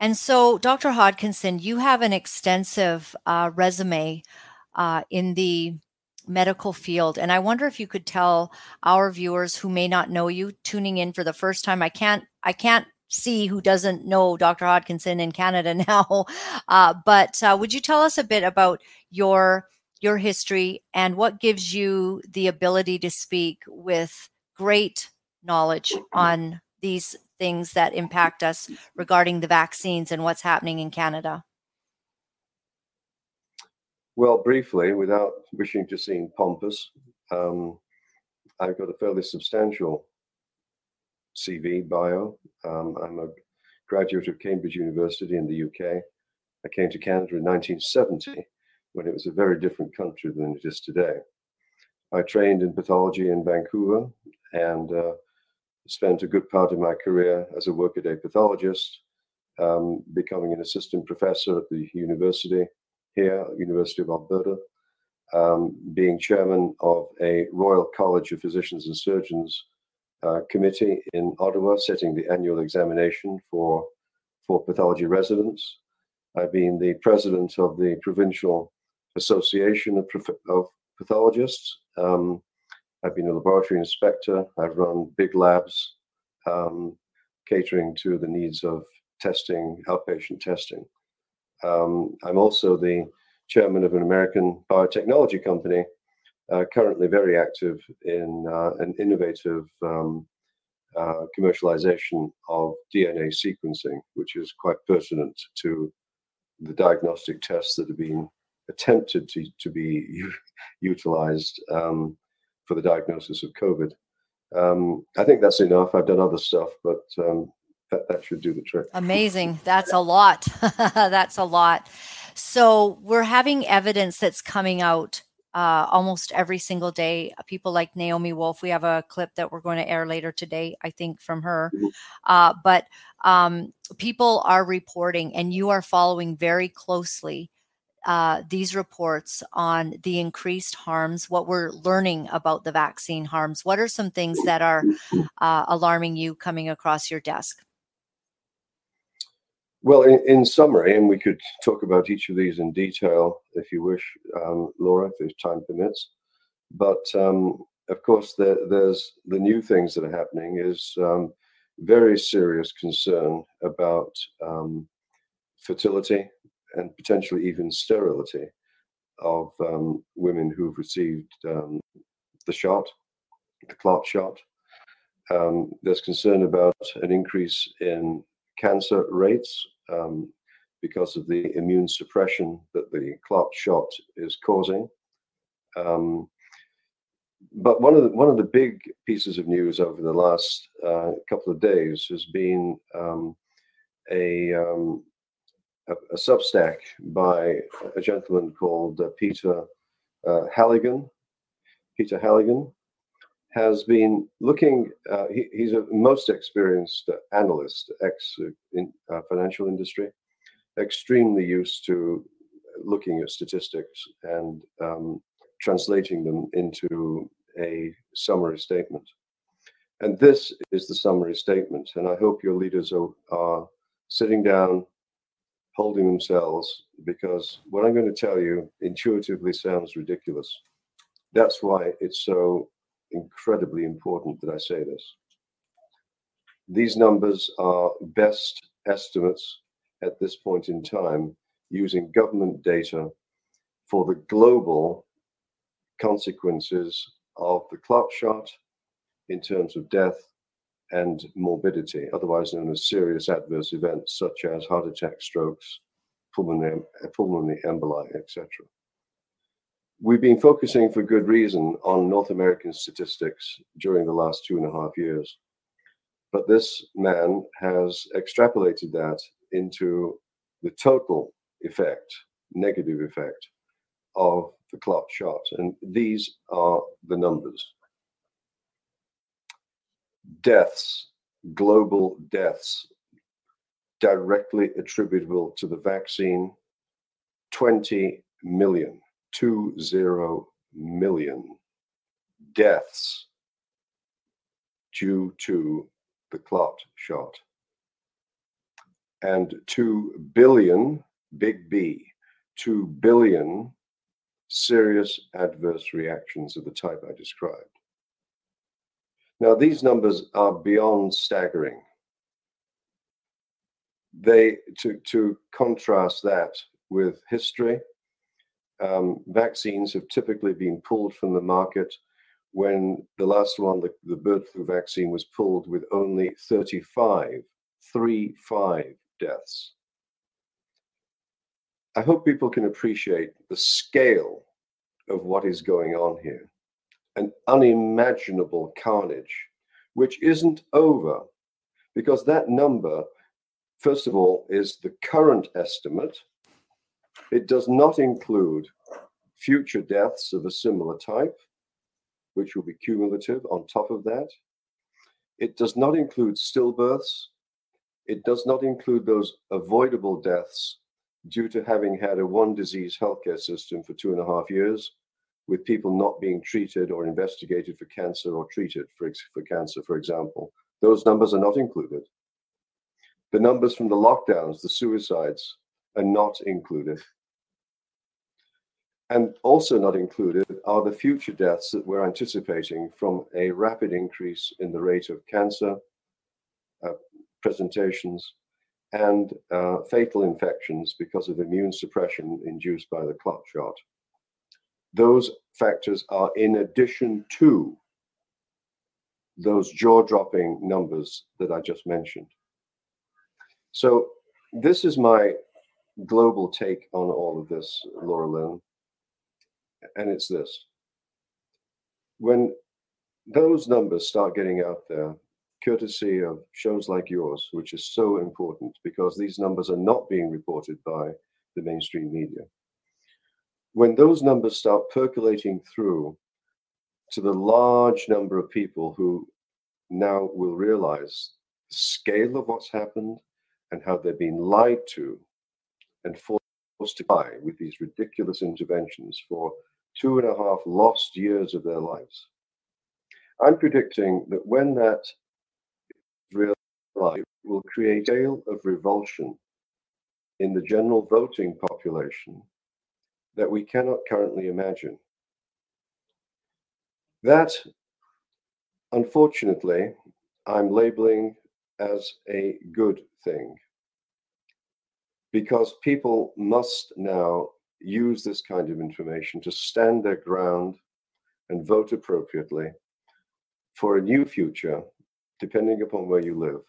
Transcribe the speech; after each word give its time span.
And 0.00 0.16
so, 0.16 0.58
Dr. 0.58 0.90
Hodkinson, 0.90 1.60
you 1.60 1.78
have 1.78 2.02
an 2.02 2.12
extensive 2.12 3.14
uh, 3.26 3.50
resume 3.54 4.22
uh, 4.74 5.02
in 5.10 5.34
the 5.34 5.74
medical 6.26 6.72
field. 6.72 7.18
And 7.18 7.32
I 7.32 7.38
wonder 7.38 7.66
if 7.66 7.80
you 7.80 7.86
could 7.86 8.06
tell 8.06 8.52
our 8.82 9.10
viewers 9.10 9.56
who 9.56 9.68
may 9.68 9.88
not 9.88 10.10
know 10.10 10.28
you 10.28 10.52
tuning 10.62 10.98
in 10.98 11.12
for 11.12 11.24
the 11.24 11.32
first 11.32 11.64
time. 11.64 11.82
I 11.82 11.88
can't, 11.88 12.24
I 12.42 12.52
can't 12.52 12.86
see 13.08 13.46
who 13.46 13.60
doesn't 13.60 14.04
know 14.04 14.36
Dr. 14.36 14.66
Hodkinson 14.66 15.20
in 15.20 15.32
Canada 15.32 15.74
now. 15.88 16.26
Uh, 16.68 16.94
but 17.04 17.42
uh, 17.42 17.56
would 17.58 17.72
you 17.72 17.80
tell 17.80 18.02
us 18.02 18.18
a 18.18 18.24
bit 18.24 18.44
about 18.44 18.80
your 19.10 19.68
your 20.00 20.16
history 20.16 20.80
and 20.94 21.16
what 21.16 21.40
gives 21.40 21.74
you 21.74 22.22
the 22.30 22.46
ability 22.46 23.00
to 23.00 23.10
speak 23.10 23.62
with 23.66 24.30
great 24.56 25.10
knowledge 25.42 25.92
on 26.12 26.60
these 26.82 27.16
things 27.38 27.72
that 27.72 27.94
impact 27.94 28.42
us 28.42 28.70
regarding 28.96 29.40
the 29.40 29.46
vaccines 29.46 30.10
and 30.12 30.22
what's 30.22 30.42
happening 30.42 30.78
in 30.78 30.90
Canada? 30.90 31.44
Well, 34.16 34.38
briefly, 34.38 34.92
without 34.94 35.32
wishing 35.52 35.86
to 35.86 35.96
seem 35.96 36.30
pompous, 36.36 36.90
um, 37.30 37.78
I've 38.60 38.76
got 38.76 38.90
a 38.90 38.94
fairly 38.94 39.22
substantial 39.22 40.06
CV 41.36 41.88
bio. 41.88 42.36
Um, 42.64 42.96
I'm 43.02 43.20
a 43.20 43.28
graduate 43.88 44.26
of 44.28 44.40
Cambridge 44.40 44.74
University 44.74 45.36
in 45.36 45.46
the 45.46 45.62
UK. 45.62 46.02
I 46.64 46.68
came 46.74 46.90
to 46.90 46.98
Canada 46.98 47.36
in 47.36 47.44
1970 47.44 48.44
when 48.92 49.06
it 49.06 49.12
was 49.12 49.26
a 49.26 49.30
very 49.32 49.60
different 49.60 49.96
country 49.96 50.32
than 50.34 50.56
it 50.56 50.66
is 50.66 50.80
today. 50.80 51.18
I 52.12 52.22
trained 52.22 52.62
in 52.62 52.72
pathology 52.72 53.30
in 53.30 53.44
Vancouver 53.44 54.08
and 54.52 54.90
uh, 54.90 55.12
spent 55.88 56.22
a 56.22 56.28
good 56.28 56.48
part 56.50 56.72
of 56.72 56.78
my 56.78 56.94
career 56.94 57.46
as 57.56 57.66
a 57.66 57.72
workaday 57.72 58.14
pathologist, 58.14 59.00
um, 59.58 60.02
becoming 60.14 60.52
an 60.52 60.60
assistant 60.60 61.06
professor 61.06 61.58
at 61.58 61.68
the 61.70 61.88
university 61.94 62.64
here, 63.14 63.46
University 63.58 64.02
of 64.02 64.10
Alberta, 64.10 64.56
um, 65.32 65.76
being 65.94 66.18
chairman 66.18 66.74
of 66.80 67.08
a 67.20 67.46
Royal 67.52 67.88
College 67.96 68.32
of 68.32 68.40
Physicians 68.40 68.86
and 68.86 68.96
Surgeons 68.96 69.64
uh, 70.22 70.40
committee 70.50 71.02
in 71.12 71.34
Ottawa, 71.38 71.76
setting 71.76 72.14
the 72.14 72.28
annual 72.30 72.60
examination 72.60 73.38
for 73.50 73.86
for 74.46 74.64
pathology 74.64 75.04
residents. 75.04 75.78
I've 76.36 76.52
been 76.52 76.78
the 76.78 76.94
president 77.02 77.58
of 77.58 77.76
the 77.76 77.96
provincial 78.02 78.72
association 79.16 79.98
of, 79.98 80.06
of 80.48 80.66
pathologists. 80.96 81.78
Um, 81.98 82.40
I've 83.04 83.14
been 83.14 83.28
a 83.28 83.32
laboratory 83.32 83.80
inspector. 83.80 84.44
I've 84.58 84.76
run 84.76 85.10
big 85.16 85.34
labs, 85.34 85.96
um, 86.46 86.96
catering 87.48 87.96
to 88.02 88.18
the 88.18 88.26
needs 88.26 88.64
of 88.64 88.84
testing, 89.20 89.82
outpatient 89.88 90.40
testing. 90.40 90.84
Um, 91.62 92.16
I'm 92.24 92.38
also 92.38 92.76
the 92.76 93.08
chairman 93.48 93.84
of 93.84 93.94
an 93.94 94.02
American 94.02 94.62
biotechnology 94.70 95.42
company, 95.42 95.84
uh, 96.52 96.64
currently 96.72 97.06
very 97.06 97.38
active 97.38 97.78
in 98.02 98.46
uh, 98.50 98.72
an 98.78 98.94
innovative 98.98 99.66
um, 99.82 100.26
uh, 100.96 101.26
commercialization 101.38 102.30
of 102.48 102.74
DNA 102.94 103.32
sequencing, 103.32 104.00
which 104.14 104.36
is 104.36 104.54
quite 104.58 104.76
pertinent 104.86 105.40
to 105.62 105.92
the 106.60 106.72
diagnostic 106.72 107.40
tests 107.40 107.76
that 107.76 107.88
have 107.88 107.98
been 107.98 108.28
attempted 108.68 109.28
to, 109.28 109.46
to 109.60 109.70
be 109.70 110.22
utilized 110.80 111.62
um, 111.70 112.16
for 112.68 112.74
the 112.74 112.82
diagnosis 112.82 113.42
of 113.42 113.52
COVID. 113.54 113.92
Um, 114.54 115.04
I 115.16 115.24
think 115.24 115.40
that's 115.40 115.60
enough. 115.60 115.94
I've 115.94 116.06
done 116.06 116.20
other 116.20 116.38
stuff, 116.38 116.68
but 116.84 117.02
um, 117.18 117.50
that, 117.90 118.06
that 118.08 118.24
should 118.24 118.42
do 118.42 118.54
the 118.54 118.62
trick. 118.62 118.86
Amazing. 118.94 119.58
That's 119.64 119.92
a 119.92 119.98
lot. 119.98 120.46
that's 120.94 121.38
a 121.38 121.44
lot. 121.44 121.88
So 122.34 122.98
we're 123.02 123.24
having 123.24 123.66
evidence 123.66 124.18
that's 124.18 124.42
coming 124.42 124.80
out 124.80 125.22
uh, 125.54 125.88
almost 125.90 126.30
every 126.32 126.58
single 126.58 126.92
day. 126.92 127.34
People 127.46 127.72
like 127.72 127.96
Naomi 127.96 128.32
Wolf. 128.32 128.62
We 128.62 128.68
have 128.68 128.84
a 128.84 129.02
clip 129.08 129.34
that 129.34 129.50
we're 129.50 129.60
going 129.60 129.78
to 129.78 129.88
air 129.88 130.06
later 130.06 130.30
today, 130.30 130.76
I 130.82 130.90
think, 130.90 131.20
from 131.20 131.42
her. 131.42 131.72
Mm-hmm. 131.74 131.86
Uh, 132.24 132.54
but 132.62 132.86
um, 133.24 133.72
people 133.96 134.42
are 134.44 134.64
reporting, 134.64 135.34
and 135.34 135.52
you 135.52 135.70
are 135.70 135.82
following 135.82 136.36
very 136.36 136.68
closely 136.68 137.50
uh, 138.06 138.42
these 138.48 138.74
reports 138.74 139.42
on 139.52 139.94
the 140.02 140.20
increased 140.20 140.74
harms, 140.74 141.28
what 141.28 141.46
we're 141.46 141.70
learning 141.70 142.28
about 142.32 142.64
the 142.64 142.72
vaccine 142.72 143.24
harms. 143.24 143.64
What 143.64 143.78
are 143.78 143.88
some 143.88 144.10
things 144.10 144.38
that 144.44 144.62
are 144.62 144.84
uh, 145.40 145.64
alarming 145.68 146.16
you 146.16 146.34
coming 146.34 146.68
across 146.68 147.10
your 147.10 147.20
desk? 147.20 147.64
Well, 149.82 150.02
in, 150.02 150.20
in, 150.26 150.44
summary, 150.44 150.96
and 150.96 151.08
we 151.08 151.18
could 151.18 151.40
talk 151.64 151.82
about 151.82 152.10
each 152.10 152.28
of 152.28 152.36
these 152.36 152.58
in 152.58 152.72
detail 152.72 153.42
if 153.54 153.70
you 153.70 153.82
wish, 153.82 154.04
um, 154.36 154.72
Laura, 154.78 155.10
if 155.20 155.32
time 155.40 155.62
permits. 155.66 156.10
But 156.72 157.04
um, 157.14 157.58
of 157.88 158.02
course, 158.02 158.34
the, 158.34 158.66
there's 158.68 159.12
the 159.26 159.38
new 159.38 159.62
things 159.62 159.94
that 159.94 160.04
are 160.04 160.16
happening 160.16 160.60
is 160.62 160.92
um, 160.98 161.32
very 161.78 162.18
serious 162.18 162.72
concern 162.72 163.44
about 163.62 164.12
um, 164.44 164.88
fertility 165.58 166.28
and 166.74 166.94
potentially 166.96 167.46
even 167.46 167.70
sterility 167.70 168.46
of 169.20 169.52
um, 169.60 170.02
women 170.14 170.50
who've 170.50 170.78
received 170.78 171.32
um, 171.46 171.80
the 172.46 172.52
shot, 172.52 172.88
the 173.68 173.74
clot 173.74 174.06
shot. 174.06 174.38
Um, 175.30 175.70
there's 175.82 176.00
concern 176.00 176.44
about 176.44 176.76
an 177.02 177.12
increase 177.12 177.68
in 177.80 178.22
cancer 178.58 179.04
rates 179.10 179.66
um, 179.92 180.32
because 180.80 181.16
of 181.16 181.26
the 181.26 181.54
immune 181.56 181.88
suppression 181.88 182.60
that 182.74 182.90
the 182.92 183.14
clot 183.26 183.48
shot 183.52 183.88
is 184.16 184.38
causing. 184.44 184.88
Um, 185.76 186.28
but 187.52 187.80
one 187.80 187.94
of 187.94 188.02
the 188.02 188.08
one 188.10 188.28
of 188.28 188.36
the 188.36 188.42
big 188.42 188.80
pieces 189.06 189.38
of 189.38 189.46
news 189.46 189.80
over 189.80 190.02
the 190.02 190.12
last 190.12 190.68
uh, 190.84 191.12
couple 191.28 191.52
of 191.52 191.60
days 191.60 192.06
has 192.10 192.24
been 192.26 192.78
um, 192.94 193.36
a 194.10 194.54
a, 195.88 195.92
a 196.12 196.16
Substack 196.16 196.76
by 197.00 197.60
a 197.96 198.00
gentleman 198.00 198.52
called 198.52 199.00
uh, 199.00 199.08
Peter 199.18 199.64
uh, 200.26 200.42
Halligan. 200.54 201.08
Peter 201.96 202.18
Halligan 202.18 202.70
has 203.50 203.84
been 203.84 204.28
looking. 204.40 204.90
Uh, 205.10 205.26
he, 205.32 205.48
he's 205.52 205.72
a 205.72 205.86
most 205.90 206.28
experienced 206.28 207.10
analyst, 207.32 207.92
ex 208.02 208.34
uh, 208.40 208.50
in 208.72 208.92
uh, 209.12 209.20
financial 209.28 209.66
industry, 209.66 210.10
extremely 210.78 211.44
used 211.44 211.84
to 211.86 212.24
looking 212.84 213.20
at 213.20 213.30
statistics 213.30 214.04
and 214.22 214.62
um, 214.80 215.20
translating 215.60 216.24
them 216.24 216.48
into 216.52 217.28
a 217.58 217.92
summary 218.14 218.58
statement. 218.58 219.02
And 220.00 220.16
this 220.18 220.52
is 220.70 220.86
the 220.86 220.94
summary 220.94 221.34
statement. 221.34 221.90
And 221.96 222.06
I 222.06 222.14
hope 222.14 222.44
your 222.44 222.54
leaders 222.54 222.92
are, 222.92 223.08
are 223.32 223.68
sitting 224.06 224.44
down, 224.44 224.86
holding 225.78 226.08
themselves 226.08 226.86
because 227.04 227.60
what 227.70 227.86
I'm 227.86 227.94
going 227.94 228.12
to 228.12 228.26
tell 228.26 228.40
you 228.40 228.68
intuitively 228.80 229.52
sounds 229.52 229.94
ridiculous. 229.94 230.58
That's 231.34 231.62
why 231.62 231.92
it's 232.00 232.24
so 232.24 232.68
incredibly 233.12 233.84
important 233.84 234.40
that 234.40 234.50
I 234.50 234.58
say 234.58 234.82
this. 234.82 235.14
These 236.68 236.96
numbers 236.96 237.48
are 237.60 237.92
best 238.00 238.60
estimates 238.88 239.60
at 240.02 240.18
this 240.18 240.34
point 240.34 240.68
in 240.68 240.82
time 240.82 241.36
using 241.70 242.10
government 242.12 242.64
data 242.64 243.08
for 243.86 244.04
the 244.04 244.20
global 244.28 245.06
consequences 246.02 247.08
of 247.36 247.62
the 247.70 247.76
clot 247.76 248.10
shot 248.10 248.50
in 249.28 249.40
terms 249.40 249.76
of 249.76 249.88
death 249.90 250.18
and 250.92 251.24
morbidity, 251.34 252.08
otherwise 252.12 252.52
known 252.52 252.70
as 252.70 252.88
serious 252.88 253.28
adverse 253.28 253.72
events 253.72 254.18
such 254.18 254.44
as 254.44 254.64
heart 254.64 254.86
attack, 254.86 255.20
strokes, 255.20 255.80
pulmonary, 256.34 256.80
pulmonary 257.14 257.60
emboli, 257.64 258.14
etc. 258.14 258.46
We've 260.00 260.20
been 260.20 260.40
focusing 260.40 260.92
for 260.92 261.02
good 261.02 261.26
reason 261.26 261.76
on 261.82 262.08
North 262.08 262.30
American 262.30 262.72
statistics 262.72 263.60
during 263.80 264.06
the 264.06 264.12
last 264.12 264.44
two 264.46 264.56
and 264.56 264.66
a 264.66 264.72
half 264.72 264.92
years. 264.96 265.38
But 266.32 266.46
this 266.46 266.86
man 266.94 267.44
has 267.58 268.06
extrapolated 268.14 268.92
that 268.92 269.18
into 269.52 270.18
the 270.62 270.70
total 270.70 271.32
effect, 271.62 272.12
negative 272.54 273.00
effect 273.00 273.48
of 274.14 274.52
the 274.72 274.78
clot 274.78 275.04
shot. 275.10 275.40
And 275.52 275.74
these 275.82 276.36
are 276.50 276.80
the 277.06 277.16
numbers 277.16 277.72
deaths, 280.42 281.08
global 281.54 282.16
deaths, 282.30 282.86
directly 284.00 284.70
attributable 284.78 285.52
to 285.56 285.66
the 285.66 285.76
vaccine 285.76 286.52
20 287.52 288.22
million, 288.42 289.00
two 289.32 289.74
zero 289.80 290.48
million 290.74 291.56
deaths 292.54 293.26
due 294.92 295.34
to 295.38 295.88
the 296.30 296.38
clot 296.38 296.76
shot. 296.94 297.34
and 299.22 299.54
2 299.66 300.30
billion, 300.34 301.02
big 301.38 301.68
B, 301.68 302.06
2 302.56 302.86
billion 303.00 303.72
serious 304.48 305.18
adverse 305.34 305.92
reactions 305.92 306.56
of 306.56 306.64
the 306.64 306.70
type 306.70 307.02
I 307.08 307.12
described. 307.12 307.77
Now, 309.40 309.54
these 309.54 309.82
numbers 309.82 310.30
are 310.34 310.52
beyond 310.52 311.14
staggering. 311.14 311.80
They 314.20 314.58
to 314.80 314.98
to 315.10 315.38
contrast 315.52 316.22
that 316.24 316.50
with 316.90 317.20
history, 317.28 317.80
um, 318.80 319.18
vaccines 319.28 319.92
have 319.92 320.08
typically 320.08 320.54
been 320.54 320.80
pulled 320.80 321.14
from 321.14 321.34
the 321.34 321.40
market 321.40 321.92
when 322.52 323.06
the 323.18 323.26
last 323.26 323.58
one, 323.58 323.80
the, 323.80 323.92
the 324.04 324.16
bird 324.16 324.42
flu 324.48 324.64
vaccine, 324.64 325.10
was 325.10 325.24
pulled 325.24 325.68
with 325.68 325.84
only 325.92 326.30
35, 326.48 327.42
three, 327.92 328.34
five 328.48 328.94
deaths. 329.20 329.74
I 331.96 332.00
hope 332.00 332.24
people 332.24 332.48
can 332.48 332.64
appreciate 332.64 333.30
the 333.50 333.56
scale 333.56 334.42
of 335.10 335.24
what 335.24 335.44
is 335.44 335.62
going 335.62 335.94
on 335.94 336.16
here. 336.22 336.48
An 337.18 337.32
unimaginable 337.48 338.72
carnage, 338.80 339.46
which 339.94 340.22
isn't 340.22 340.62
over 340.72 341.22
because 341.96 342.24
that 342.24 342.48
number, 342.48 343.02
first 343.80 344.06
of 344.06 344.14
all, 344.14 344.46
is 344.48 344.76
the 344.76 344.94
current 345.02 345.48
estimate. 345.56 346.16
It 347.32 347.48
does 347.48 347.66
not 347.66 347.98
include 347.98 348.68
future 349.34 349.82
deaths 349.82 350.32
of 350.32 350.46
a 350.46 350.50
similar 350.64 350.96
type, 350.96 351.36
which 352.34 352.54
will 352.54 352.62
be 352.62 352.74
cumulative 352.74 353.44
on 353.46 353.66
top 353.66 353.90
of 353.90 354.04
that. 354.04 354.28
It 355.40 355.56
does 355.56 355.76
not 355.76 355.96
include 355.96 356.36
stillbirths. 356.36 357.30
It 358.06 358.22
does 358.22 358.46
not 358.46 358.62
include 358.62 359.04
those 359.04 359.38
avoidable 359.50 360.20
deaths 360.20 360.78
due 361.26 361.48
to 361.48 361.64
having 361.64 361.98
had 361.98 362.20
a 362.20 362.26
one 362.26 362.54
disease 362.54 362.96
healthcare 362.96 363.40
system 363.40 363.82
for 363.82 363.94
two 363.94 364.12
and 364.12 364.20
a 364.20 364.24
half 364.24 364.48
years, 364.50 364.92
with 365.48 365.64
people 365.64 365.96
not 365.96 366.20
being 366.20 366.40
treated 366.42 366.90
or 366.90 367.06
investigated 367.06 367.78
for 367.78 367.86
cancer 367.86 368.36
or 368.36 368.46
treated 368.52 368.84
for, 368.96 369.10
for 369.32 369.42
cancer, 369.42 369.82
for 369.82 369.96
example. 369.96 370.52
Those 370.82 371.04
numbers 371.06 371.34
are 371.34 371.40
not 371.40 371.56
included. 371.56 372.02
The 373.32 373.40
numbers 373.40 373.74
from 373.74 373.88
the 373.88 373.96
lockdowns, 373.96 374.60
the 374.60 374.68
suicides, 374.68 375.56
are 375.96 376.04
not 376.04 376.38
included. 376.46 377.00
And 379.10 379.34
also 379.42 379.78
not 379.78 379.96
included 379.96 380.46
are 380.66 380.84
the 380.84 380.92
future 380.92 381.32
deaths 381.32 381.70
that 381.70 381.86
we're 381.86 382.04
anticipating 382.04 382.90
from 382.96 383.24
a 383.34 383.50
rapid 383.50 383.92
increase 383.92 384.52
in 384.60 384.70
the 384.70 384.80
rate 384.80 385.08
of 385.08 385.26
cancer 385.26 385.76
uh, 386.86 386.92
presentations 387.42 388.34
and 388.92 389.32
uh, 389.50 389.78
fatal 389.90 390.24
infections 390.24 390.94
because 390.98 391.28
of 391.28 391.40
immune 391.40 391.72
suppression 391.72 392.40
induced 392.44 392.88
by 392.90 393.04
the 393.04 393.16
clot 393.22 393.40
shot. 393.50 393.74
Those 394.94 395.30
factors 395.58 396.04
are 396.10 396.30
in 396.36 396.56
addition 396.56 397.24
to 397.38 397.76
those 399.36 399.70
jaw 399.72 400.02
dropping 400.02 400.58
numbers 400.62 401.24
that 401.38 401.52
I 401.52 401.60
just 401.60 401.86
mentioned. 401.86 402.26
So, 403.72 404.08
this 404.52 404.84
is 404.84 404.96
my 404.96 405.34
global 406.06 406.48
take 406.48 406.88
on 406.92 407.10
all 407.10 407.40
of 407.40 407.48
this, 407.48 407.82
Laura 408.02 408.26
Lynn. 408.26 408.60
And 409.96 410.10
it's 410.10 410.26
this 410.26 410.66
when 412.18 412.54
those 413.26 413.68
numbers 413.68 414.08
start 414.08 414.34
getting 414.34 414.60
out 414.60 414.82
there, 414.88 415.14
courtesy 415.64 416.22
of 416.22 416.40
shows 416.52 416.88
like 416.88 417.10
yours, 417.10 417.48
which 417.52 417.72
is 417.72 417.92
so 417.92 418.18
important 418.18 418.76
because 418.84 419.16
these 419.16 419.38
numbers 419.38 419.70
are 419.70 419.76
not 419.76 420.08
being 420.08 420.30
reported 420.30 420.78
by 420.84 421.10
the 421.56 421.62
mainstream 421.62 422.12
media. 422.12 422.42
When 423.78 423.94
those 423.94 424.24
numbers 424.24 424.56
start 424.56 424.90
percolating 424.90 425.60
through 425.72 426.18
to 427.12 427.20
the 427.20 427.32
large 427.32 428.06
number 428.08 428.36
of 428.36 428.50
people 428.50 428.92
who 428.96 429.28
now 429.88 430.30
will 430.34 430.56
realize 430.56 431.34
the 431.70 431.76
scale 431.76 432.36
of 432.36 432.48
what's 432.48 432.72
happened 432.72 433.18
and 433.70 433.80
how 433.80 433.96
they've 433.96 434.18
been 434.18 434.38
lied 434.38 434.80
to 434.94 435.20
and 436.02 436.18
forced 436.18 436.96
to 436.96 437.04
buy 437.04 437.30
with 437.40 437.56
these 437.56 437.80
ridiculous 437.80 438.42
interventions 438.42 439.22
for 439.28 439.52
two 439.96 440.18
and 440.18 440.26
a 440.28 440.36
half 440.36 440.58
lost 440.66 441.16
years 441.16 441.54
of 441.54 441.62
their 441.62 441.78
lives. 441.78 442.26
I'm 443.46 443.58
predicting 443.58 444.26
that 444.30 444.44
when 444.44 444.74
that 444.74 445.04
realized 446.32 447.24
will 447.44 447.62
create 447.72 448.08
a 448.08 448.12
gale 448.12 448.42
of 448.48 448.58
revulsion 448.64 449.38
in 450.40 450.52
the 450.52 450.62
general 450.62 451.06
voting 451.06 451.56
population 451.68 452.42
that 453.38 453.50
we 453.50 453.62
cannot 453.62 454.00
currently 454.08 454.48
imagine. 454.48 454.98
That, 457.22 457.52
unfortunately, 458.90 459.94
I'm 460.46 460.70
labeling 460.70 461.36
as 461.78 462.14
a 462.28 462.56
good 462.72 463.00
thing 463.22 463.54
because 465.30 465.74
people 465.82 466.32
must 466.36 466.92
now 466.96 467.50
use 467.80 468.24
this 468.24 468.42
kind 468.42 468.72
of 468.72 468.80
information 468.80 469.40
to 469.42 469.52
stand 469.52 470.02
their 470.02 470.16
ground 470.16 470.76
and 471.48 471.64
vote 471.64 471.92
appropriately 471.92 472.72
for 473.74 473.98
a 473.98 474.02
new 474.02 474.24
future 474.24 474.82
depending 475.38 475.82
upon 475.82 476.08
where 476.08 476.20
you 476.20 476.36
live, 476.36 476.62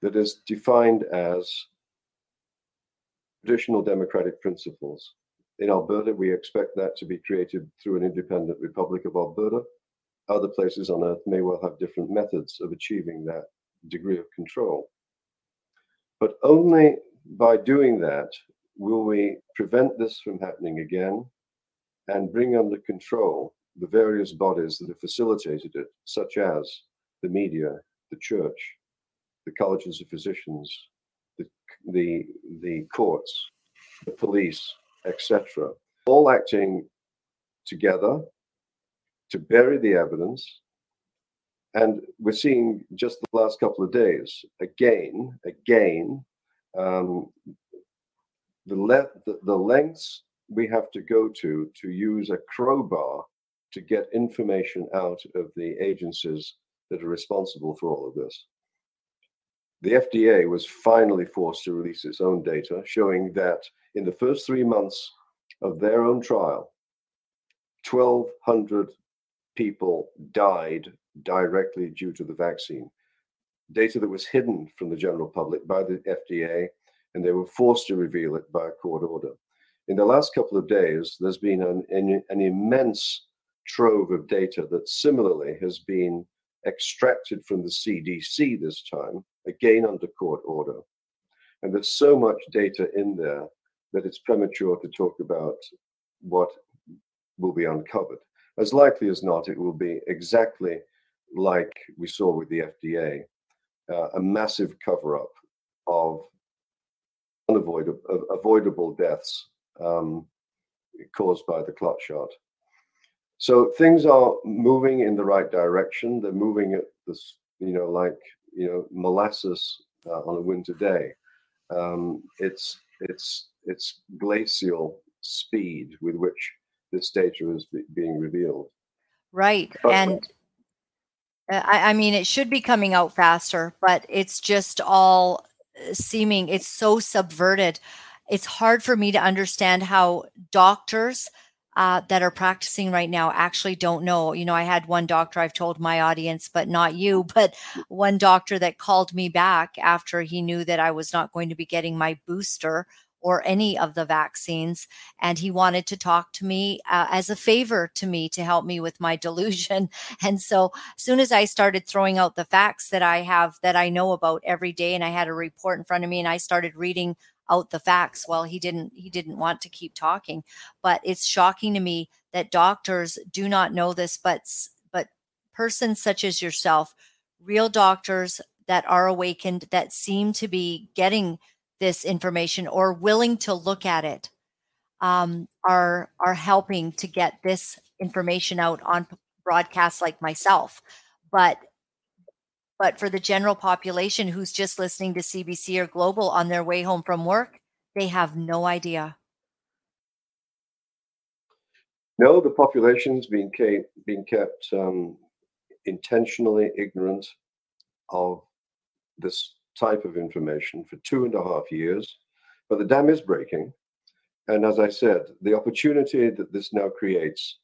that 0.00 0.16
is 0.16 0.40
defined 0.46 1.02
as 1.12 1.66
traditional 3.44 3.82
democratic 3.82 4.40
principles. 4.40 5.12
In 5.60 5.70
Alberta, 5.70 6.12
we 6.12 6.32
expect 6.32 6.70
that 6.76 6.96
to 6.96 7.06
be 7.06 7.18
created 7.18 7.70
through 7.82 7.96
an 7.96 8.04
independent 8.04 8.58
Republic 8.60 9.04
of 9.04 9.16
Alberta. 9.16 9.62
Other 10.28 10.48
places 10.48 10.90
on 10.90 11.04
earth 11.04 11.20
may 11.26 11.42
well 11.42 11.60
have 11.62 11.78
different 11.78 12.10
methods 12.10 12.58
of 12.60 12.72
achieving 12.72 13.24
that 13.24 13.44
degree 13.88 14.18
of 14.18 14.24
control. 14.34 14.90
But 16.18 16.36
only 16.42 16.96
by 17.36 17.56
doing 17.56 18.00
that 18.00 18.28
will 18.76 19.04
we 19.04 19.36
prevent 19.54 19.98
this 19.98 20.20
from 20.20 20.38
happening 20.38 20.80
again 20.80 21.24
and 22.08 22.32
bring 22.32 22.56
under 22.56 22.78
control 22.78 23.54
the 23.76 23.86
various 23.86 24.32
bodies 24.32 24.78
that 24.78 24.88
have 24.88 25.00
facilitated 25.00 25.72
it, 25.74 25.86
such 26.04 26.36
as 26.36 26.82
the 27.22 27.28
media, 27.28 27.78
the 28.10 28.18
church, 28.20 28.58
the 29.46 29.52
colleges 29.52 30.00
of 30.00 30.08
physicians, 30.08 30.88
the, 31.38 31.46
the, 31.92 32.26
the 32.60 32.86
courts, 32.92 33.50
the 34.06 34.12
police, 34.12 34.74
etc., 35.06 35.70
all 36.06 36.30
acting 36.30 36.86
together 37.66 38.20
to 39.30 39.38
bury 39.38 39.78
the 39.78 39.94
evidence. 39.94 40.60
And 41.74 42.00
we're 42.20 42.32
seeing 42.32 42.84
just 42.94 43.18
the 43.20 43.38
last 43.38 43.58
couple 43.58 43.84
of 43.84 43.90
days, 43.90 44.44
again, 44.60 45.36
again, 45.44 46.24
um, 46.78 47.26
the, 48.66 48.76
le- 48.76 49.08
the, 49.26 49.40
the 49.44 49.56
lengths 49.56 50.22
we 50.48 50.68
have 50.68 50.90
to 50.92 51.00
go 51.00 51.28
to 51.28 51.70
to 51.80 51.90
use 51.90 52.30
a 52.30 52.38
crowbar 52.54 53.24
to 53.72 53.80
get 53.80 54.08
information 54.14 54.86
out 54.94 55.20
of 55.34 55.50
the 55.56 55.74
agencies 55.80 56.54
that 56.90 57.02
are 57.02 57.08
responsible 57.08 57.76
for 57.80 57.90
all 57.90 58.08
of 58.08 58.14
this. 58.14 58.46
The 59.82 59.94
FDA 59.94 60.48
was 60.48 60.66
finally 60.66 61.26
forced 61.26 61.64
to 61.64 61.72
release 61.72 62.04
its 62.04 62.20
own 62.20 62.42
data 62.42 62.82
showing 62.86 63.32
that 63.32 63.60
in 63.94 64.04
the 64.04 64.12
first 64.12 64.46
three 64.46 64.64
months 64.64 65.12
of 65.62 65.78
their 65.78 66.04
own 66.04 66.20
trial, 66.20 66.72
1,200 67.88 68.88
people 69.56 70.08
died 70.32 70.92
directly 71.22 71.90
due 71.90 72.12
to 72.12 72.24
the 72.24 72.34
vaccine. 72.34 72.90
Data 73.72 73.98
that 74.00 74.08
was 74.08 74.26
hidden 74.26 74.68
from 74.76 74.90
the 74.90 74.96
general 74.96 75.28
public 75.28 75.66
by 75.66 75.82
the 75.82 76.02
FDA, 76.08 76.66
and 77.14 77.24
they 77.24 77.32
were 77.32 77.46
forced 77.46 77.86
to 77.86 77.96
reveal 77.96 78.36
it 78.36 78.50
by 78.52 78.68
a 78.68 78.72
court 78.72 79.02
order. 79.02 79.32
In 79.88 79.96
the 79.96 80.04
last 80.04 80.34
couple 80.34 80.58
of 80.58 80.68
days, 80.68 81.16
there's 81.20 81.38
been 81.38 81.62
an, 81.62 81.84
an, 81.90 82.22
an 82.30 82.40
immense 82.40 83.26
trove 83.66 84.10
of 84.10 84.26
data 84.28 84.66
that 84.70 84.88
similarly 84.88 85.56
has 85.60 85.80
been 85.80 86.26
extracted 86.66 87.44
from 87.44 87.62
the 87.62 87.68
CDC 87.68 88.60
this 88.60 88.82
time, 88.82 89.24
again 89.46 89.84
under 89.86 90.06
court 90.06 90.40
order. 90.44 90.80
And 91.62 91.72
there's 91.72 91.96
so 91.96 92.18
much 92.18 92.36
data 92.50 92.88
in 92.96 93.16
there 93.16 93.46
that 93.94 94.04
it's 94.04 94.18
premature 94.18 94.76
to 94.76 94.88
talk 94.88 95.16
about 95.20 95.56
what 96.20 96.50
will 97.38 97.52
be 97.52 97.64
uncovered. 97.64 98.18
As 98.58 98.74
likely 98.74 99.08
as 99.08 99.22
not, 99.22 99.48
it 99.48 99.58
will 99.58 99.72
be 99.72 100.00
exactly 100.06 100.78
like 101.34 101.72
we 101.96 102.06
saw 102.06 102.30
with 102.30 102.48
the 102.50 102.64
FDA 102.84 103.22
uh, 103.90 104.10
a 104.10 104.20
massive 104.20 104.76
cover 104.84 105.16
up 105.18 105.32
of 105.86 106.20
unavoidable 107.48 108.00
avoidable 108.30 108.94
deaths 108.94 109.48
um, 109.80 110.26
caused 111.16 111.44
by 111.46 111.62
the 111.62 111.72
clot 111.72 111.96
shot. 112.00 112.28
So 113.38 113.72
things 113.76 114.06
are 114.06 114.34
moving 114.44 115.00
in 115.00 115.16
the 115.16 115.24
right 115.24 115.50
direction. 115.50 116.20
They're 116.20 116.32
moving 116.32 116.74
at 116.74 116.84
this, 117.06 117.36
you 117.58 117.72
know, 117.72 117.90
like 117.90 118.18
you 118.56 118.66
know, 118.68 118.86
molasses 118.90 119.82
uh, 120.06 120.20
on 120.20 120.36
a 120.36 120.40
winter 120.40 120.74
day. 120.74 121.12
Um, 121.70 122.22
it's 122.38 122.78
it's 123.00 123.48
it's 123.66 124.02
glacial 124.18 125.00
speed 125.20 125.90
with 126.00 126.16
which 126.16 126.52
this 126.92 127.10
data 127.10 127.54
is 127.54 127.66
be- 127.72 127.84
being 127.94 128.18
revealed. 128.18 128.66
Right, 129.32 129.72
but, 129.82 129.92
and 129.92 130.28
I, 131.50 131.90
I 131.90 131.92
mean 131.92 132.14
it 132.14 132.26
should 132.26 132.50
be 132.50 132.60
coming 132.60 132.94
out 132.94 133.14
faster, 133.14 133.74
but 133.80 134.06
it's 134.08 134.40
just 134.40 134.80
all 134.80 135.46
uh, 135.78 135.92
seeming 135.92 136.48
it's 136.48 136.68
so 136.68 137.00
subverted. 137.00 137.80
It's 138.30 138.46
hard 138.46 138.82
for 138.82 138.96
me 138.96 139.12
to 139.12 139.22
understand 139.22 139.82
how 139.82 140.24
doctors 140.50 141.28
uh, 141.76 142.02
that 142.08 142.22
are 142.22 142.30
practicing 142.30 142.90
right 142.90 143.10
now 143.10 143.32
actually 143.34 143.74
don't 143.74 144.04
know. 144.04 144.32
You 144.32 144.44
know, 144.44 144.54
I 144.54 144.62
had 144.62 144.86
one 144.86 145.06
doctor, 145.06 145.40
I've 145.40 145.52
told 145.52 145.80
my 145.80 146.00
audience, 146.00 146.48
but 146.52 146.68
not 146.68 146.94
you, 146.94 147.24
but 147.34 147.54
one 147.88 148.18
doctor 148.18 148.58
that 148.58 148.78
called 148.78 149.12
me 149.12 149.28
back 149.28 149.76
after 149.78 150.22
he 150.22 150.40
knew 150.42 150.64
that 150.64 150.80
I 150.80 150.92
was 150.92 151.12
not 151.12 151.32
going 151.32 151.48
to 151.48 151.54
be 151.54 151.66
getting 151.66 151.98
my 151.98 152.18
booster 152.26 152.86
or 153.24 153.42
any 153.46 153.78
of 153.78 153.94
the 153.94 154.04
vaccines. 154.04 154.86
And 155.20 155.38
he 155.38 155.50
wanted 155.50 155.86
to 155.86 155.96
talk 155.96 156.32
to 156.34 156.44
me 156.44 156.80
uh, 156.90 157.06
as 157.10 157.30
a 157.30 157.36
favor 157.36 157.90
to 157.94 158.06
me 158.06 158.28
to 158.28 158.44
help 158.44 158.66
me 158.66 158.80
with 158.80 159.00
my 159.00 159.16
delusion. 159.26 159.88
And 160.22 160.40
so, 160.40 160.72
as 160.96 161.02
soon 161.02 161.20
as 161.20 161.32
I 161.32 161.46
started 161.46 161.86
throwing 161.86 162.18
out 162.18 162.36
the 162.36 162.44
facts 162.44 162.90
that 162.90 163.02
I 163.02 163.22
have 163.22 163.56
that 163.62 163.76
I 163.76 163.88
know 163.88 164.12
about 164.12 164.42
every 164.44 164.72
day, 164.72 164.94
and 164.94 165.02
I 165.02 165.08
had 165.08 165.28
a 165.28 165.32
report 165.34 165.78
in 165.78 165.84
front 165.84 166.04
of 166.04 166.10
me, 166.10 166.18
and 166.18 166.28
I 166.28 166.36
started 166.36 166.76
reading 166.76 167.16
out 167.50 167.68
the 167.68 167.78
facts 167.78 168.26
well 168.26 168.44
he 168.44 168.58
didn't 168.58 168.90
he 168.96 169.10
didn't 169.10 169.36
want 169.36 169.60
to 169.60 169.68
keep 169.68 169.94
talking 169.94 170.42
but 170.82 170.98
it's 171.04 171.26
shocking 171.26 171.74
to 171.74 171.80
me 171.80 172.08
that 172.32 172.50
doctors 172.50 173.18
do 173.30 173.48
not 173.50 173.74
know 173.74 173.92
this 173.92 174.16
but 174.16 174.40
but 174.90 175.08
persons 175.52 176.00
such 176.00 176.24
as 176.24 176.40
yourself 176.40 176.94
real 177.42 177.68
doctors 177.68 178.40
that 178.66 178.84
are 178.88 179.06
awakened 179.06 179.66
that 179.70 179.92
seem 179.92 180.32
to 180.32 180.48
be 180.48 180.88
getting 180.94 181.38
this 181.80 182.04
information 182.04 182.66
or 182.66 182.92
willing 182.92 183.36
to 183.38 183.54
look 183.54 183.84
at 183.84 184.04
it 184.04 184.30
um, 185.00 185.48
are 185.68 186.10
are 186.20 186.34
helping 186.34 186.92
to 186.92 187.06
get 187.06 187.34
this 187.42 187.78
information 188.00 188.58
out 188.58 188.80
on 188.82 189.06
broadcasts 189.44 190.00
like 190.00 190.20
myself 190.22 190.80
but 191.30 191.58
but 192.78 192.98
for 192.98 193.08
the 193.08 193.20
general 193.20 193.54
population 193.54 194.28
who's 194.28 194.52
just 194.52 194.78
listening 194.78 195.14
to 195.14 195.20
CBC 195.20 195.78
or 195.78 195.86
Global 195.86 196.28
on 196.28 196.48
their 196.48 196.64
way 196.64 196.82
home 196.82 197.02
from 197.02 197.24
work, 197.24 197.60
they 197.94 198.08
have 198.08 198.36
no 198.36 198.66
idea. 198.66 199.16
No, 202.18 202.40
the 202.40 202.50
population's 202.50 203.26
being 203.26 203.50
kept, 203.50 203.86
been 204.06 204.24
kept 204.24 204.68
um, 204.72 205.16
intentionally 205.86 206.70
ignorant 206.76 207.26
of 208.10 208.42
this 209.18 209.53
type 209.78 210.04
of 210.04 210.16
information 210.16 210.84
for 210.84 210.96
two 210.96 211.24
and 211.24 211.34
a 211.34 211.42
half 211.42 211.70
years. 211.70 212.18
But 212.68 212.78
the 212.78 212.84
dam 212.84 213.08
is 213.08 213.20
breaking. 213.20 213.72
And 214.48 214.64
as 214.64 214.78
I 214.78 214.88
said, 214.88 215.22
the 215.42 215.54
opportunity 215.54 216.30
that 216.30 216.52
this 216.52 216.72
now 216.72 216.88
creates 216.88 217.58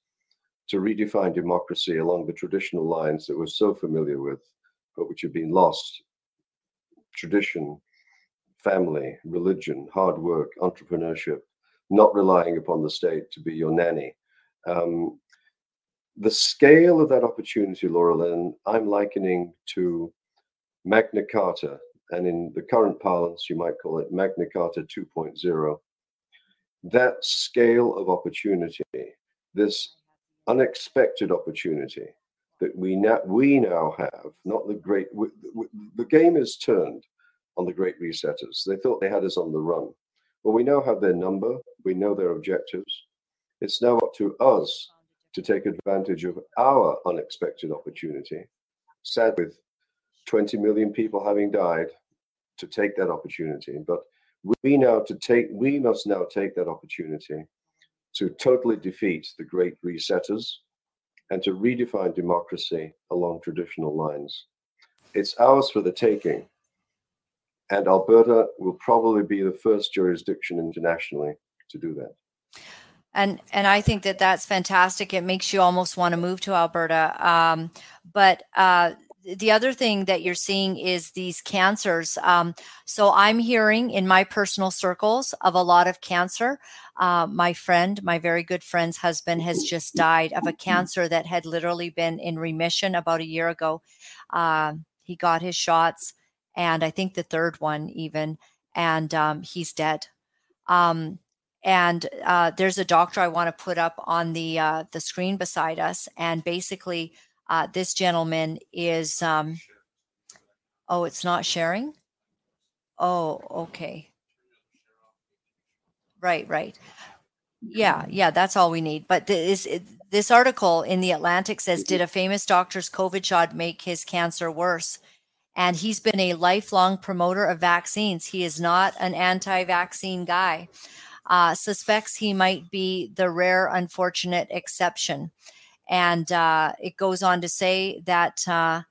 to 0.68 0.80
redefine 0.80 1.34
democracy 1.34 1.98
along 1.98 2.26
the 2.26 2.32
traditional 2.32 2.86
lines 2.86 3.26
that 3.26 3.38
we're 3.38 3.46
so 3.46 3.74
familiar 3.74 4.20
with 4.20 4.40
but 4.96 5.08
which 5.08 5.22
have 5.22 5.32
been 5.32 5.50
lost 5.50 6.02
tradition, 7.14 7.80
family, 8.58 9.16
religion, 9.24 9.88
hard 9.92 10.18
work, 10.18 10.52
entrepreneurship, 10.60 11.40
not 11.88 12.14
relying 12.14 12.58
upon 12.58 12.82
the 12.82 12.90
state 12.90 13.30
to 13.32 13.40
be 13.40 13.54
your 13.54 13.72
nanny. 13.72 14.14
Um, 14.66 15.18
the 16.18 16.30
scale 16.30 17.00
of 17.00 17.08
that 17.08 17.24
opportunity, 17.24 17.88
Laura 17.88 18.14
Lynn, 18.14 18.54
I'm 18.66 18.86
likening 18.86 19.54
to 19.74 20.12
Magna 20.84 21.22
Carta, 21.24 21.78
and 22.12 22.26
in 22.26 22.52
the 22.54 22.62
current 22.62 22.98
parlance, 23.00 23.48
you 23.48 23.56
might 23.56 23.78
call 23.82 23.98
it 23.98 24.12
Magna 24.12 24.46
Carta 24.46 24.82
2.0. 24.82 25.78
That 26.84 27.16
scale 27.20 27.96
of 27.96 28.08
opportunity, 28.08 28.82
this 29.54 29.96
unexpected 30.46 31.30
opportunity, 31.30 32.06
that 32.60 32.76
we 32.76 32.94
now 32.94 33.20
we 33.24 33.58
now 33.58 33.94
have 33.98 34.32
not 34.44 34.68
the 34.68 34.74
great 34.74 35.08
the 35.96 36.04
game 36.04 36.36
is 36.36 36.56
turned 36.56 37.04
on 37.56 37.64
the 37.64 37.72
great 37.72 38.00
resetters. 38.00 38.64
They 38.66 38.76
thought 38.76 39.00
they 39.00 39.08
had 39.08 39.24
us 39.24 39.36
on 39.36 39.52
the 39.52 39.58
run. 39.58 39.88
Well 40.42 40.54
we 40.54 40.62
now 40.62 40.82
have 40.82 41.00
their 41.00 41.14
number. 41.14 41.58
We 41.84 41.94
know 41.94 42.14
their 42.14 42.32
objectives. 42.32 43.04
It's 43.60 43.82
now 43.82 43.98
up 43.98 44.14
to 44.14 44.36
us 44.38 44.90
to 45.34 45.42
take 45.42 45.66
advantage 45.66 46.24
of 46.24 46.38
our 46.58 46.98
unexpected 47.06 47.72
opportunity. 47.72 48.46
Sad 49.02 49.34
with 49.38 49.58
20 50.26 50.58
million 50.58 50.92
people 50.92 51.24
having 51.24 51.50
died 51.50 51.88
to 52.60 52.66
take 52.66 52.96
that 52.96 53.10
opportunity 53.10 53.78
but 53.86 54.00
we 54.62 54.76
now 54.76 55.00
to 55.00 55.14
take 55.16 55.48
we 55.52 55.78
must 55.78 56.06
now 56.06 56.24
take 56.30 56.54
that 56.54 56.68
opportunity 56.68 57.44
to 58.14 58.30
totally 58.30 58.76
defeat 58.76 59.28
the 59.38 59.44
great 59.44 59.74
resetters 59.84 60.46
and 61.30 61.42
to 61.42 61.54
redefine 61.54 62.14
democracy 62.14 62.92
along 63.10 63.40
traditional 63.42 63.96
lines. 63.96 64.46
It's 65.14 65.36
ours 65.36 65.70
for 65.70 65.80
the 65.80 65.92
taking. 65.92 66.46
And 67.70 67.86
Alberta 67.86 68.46
will 68.58 68.76
probably 68.80 69.22
be 69.22 69.42
the 69.42 69.56
first 69.62 69.94
jurisdiction 69.94 70.58
internationally 70.58 71.34
to 71.70 71.78
do 71.78 71.94
that. 71.94 72.14
And 73.14 73.40
and 73.52 73.66
I 73.66 73.80
think 73.80 74.04
that 74.04 74.18
that's 74.18 74.46
fantastic. 74.46 75.12
It 75.12 75.22
makes 75.22 75.52
you 75.52 75.60
almost 75.60 75.96
want 75.96 76.12
to 76.12 76.16
move 76.16 76.40
to 76.42 76.52
Alberta. 76.52 77.14
Um, 77.18 77.70
but 78.12 78.44
uh, 78.56 78.92
the 79.36 79.50
other 79.50 79.72
thing 79.72 80.06
that 80.06 80.22
you're 80.22 80.34
seeing 80.34 80.76
is 80.76 81.12
these 81.12 81.40
cancers. 81.40 82.18
Um, 82.22 82.54
so 82.84 83.12
I'm 83.12 83.38
hearing 83.38 83.90
in 83.90 84.06
my 84.08 84.24
personal 84.24 84.70
circles 84.70 85.34
of 85.40 85.54
a 85.54 85.62
lot 85.62 85.86
of 85.86 86.00
cancer. 86.00 86.58
Uh, 86.96 87.26
my 87.26 87.52
friend, 87.52 88.02
my 88.02 88.18
very 88.18 88.42
good 88.42 88.64
friend's 88.64 88.98
husband, 88.98 89.42
has 89.42 89.62
just 89.62 89.94
died 89.94 90.32
of 90.32 90.46
a 90.46 90.52
cancer 90.52 91.08
that 91.08 91.26
had 91.26 91.46
literally 91.46 91.90
been 91.90 92.18
in 92.18 92.38
remission 92.38 92.94
about 92.94 93.20
a 93.20 93.26
year 93.26 93.48
ago. 93.48 93.82
Uh, 94.30 94.74
he 95.02 95.16
got 95.16 95.42
his 95.42 95.56
shots, 95.56 96.14
and 96.56 96.82
I 96.82 96.90
think 96.90 97.14
the 97.14 97.22
third 97.22 97.60
one 97.60 97.88
even, 97.90 98.38
and 98.74 99.12
um, 99.14 99.42
he's 99.42 99.72
dead. 99.72 100.06
Um, 100.66 101.18
and 101.62 102.08
uh, 102.24 102.52
there's 102.56 102.78
a 102.78 102.84
doctor 102.84 103.20
I 103.20 103.28
want 103.28 103.48
to 103.48 103.64
put 103.64 103.76
up 103.76 103.94
on 103.98 104.32
the 104.32 104.58
uh, 104.58 104.84
the 104.92 105.00
screen 105.00 105.36
beside 105.36 105.78
us, 105.78 106.08
and 106.16 106.42
basically 106.42 107.12
uh, 107.50 107.66
this 107.72 107.92
gentleman 107.92 108.58
is, 108.72 109.20
um, 109.22 109.60
oh, 110.88 111.04
it's 111.04 111.24
not 111.24 111.44
sharing? 111.44 111.92
Oh, 112.98 113.40
okay. 113.50 114.10
Right, 116.20 116.48
right. 116.48 116.78
Yeah, 117.62 118.06
yeah, 118.08 118.30
that's 118.30 118.56
all 118.56 118.70
we 118.70 118.80
need. 118.80 119.08
But 119.08 119.26
this 119.26 119.68
this 120.10 120.30
article 120.30 120.82
in 120.82 121.00
the 121.00 121.12
Atlantic 121.12 121.60
says, 121.60 121.82
"Did 121.84 122.00
a 122.00 122.06
famous 122.06 122.46
doctor's 122.46 122.88
COVID 122.90 123.24
shot 123.24 123.54
make 123.54 123.82
his 123.82 124.04
cancer 124.04 124.50
worse?" 124.50 124.98
And 125.56 125.76
he's 125.76 126.00
been 126.00 126.20
a 126.20 126.34
lifelong 126.34 126.98
promoter 126.98 127.44
of 127.44 127.60
vaccines. 127.60 128.26
He 128.26 128.44
is 128.44 128.60
not 128.60 128.94
an 129.00 129.14
anti-vaccine 129.14 130.24
guy. 130.24 130.68
Uh, 131.26 131.54
suspects 131.54 132.16
he 132.16 132.32
might 132.32 132.70
be 132.70 133.12
the 133.14 133.30
rare, 133.30 133.66
unfortunate 133.68 134.48
exception. 134.50 135.32
And 135.90 136.30
uh, 136.30 136.72
it 136.80 136.96
goes 136.96 137.22
on 137.22 137.40
to 137.40 137.48
say 137.48 138.00
that 138.06 138.46
uh, 138.48 138.82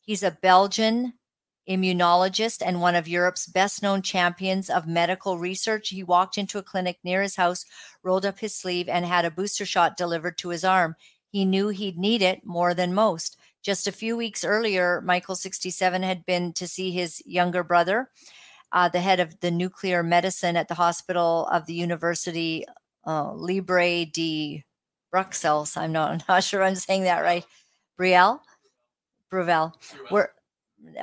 he's 0.00 0.24
a 0.24 0.32
Belgian 0.42 1.14
immunologist 1.70 2.62
and 2.64 2.80
one 2.80 2.96
of 2.96 3.06
Europe's 3.06 3.46
best 3.46 3.82
known 3.82 4.02
champions 4.02 4.68
of 4.68 4.86
medical 4.86 5.38
research. 5.38 5.90
He 5.90 6.02
walked 6.02 6.36
into 6.36 6.58
a 6.58 6.62
clinic 6.62 6.98
near 7.04 7.22
his 7.22 7.36
house, 7.36 7.64
rolled 8.02 8.26
up 8.26 8.40
his 8.40 8.54
sleeve, 8.54 8.88
and 8.88 9.06
had 9.06 9.24
a 9.24 9.30
booster 9.30 9.64
shot 9.64 9.96
delivered 9.96 10.36
to 10.38 10.48
his 10.48 10.64
arm. 10.64 10.96
He 11.30 11.44
knew 11.44 11.68
he'd 11.68 11.98
need 11.98 12.22
it 12.22 12.44
more 12.44 12.74
than 12.74 12.92
most. 12.92 13.38
Just 13.62 13.86
a 13.86 13.92
few 13.92 14.16
weeks 14.16 14.44
earlier, 14.44 15.00
Michael, 15.02 15.36
67, 15.36 16.02
had 16.02 16.26
been 16.26 16.52
to 16.54 16.66
see 16.66 16.90
his 16.90 17.22
younger 17.24 17.62
brother, 17.62 18.10
uh, 18.72 18.88
the 18.88 19.00
head 19.00 19.20
of 19.20 19.38
the 19.40 19.50
nuclear 19.50 20.02
medicine 20.02 20.56
at 20.56 20.68
the 20.68 20.74
hospital 20.74 21.46
of 21.52 21.66
the 21.66 21.74
University 21.74 22.64
uh, 23.06 23.32
Libre 23.32 24.06
de 24.06 24.64
Bruxelles. 25.10 25.76
I'm 25.76 25.92
not, 25.92 26.24
not 26.28 26.44
sure 26.44 26.62
I'm 26.62 26.74
saying 26.74 27.04
that 27.04 27.20
right. 27.20 27.44
Brielle, 27.98 28.40
Bruvel. 29.30 29.72
We're 30.10 30.28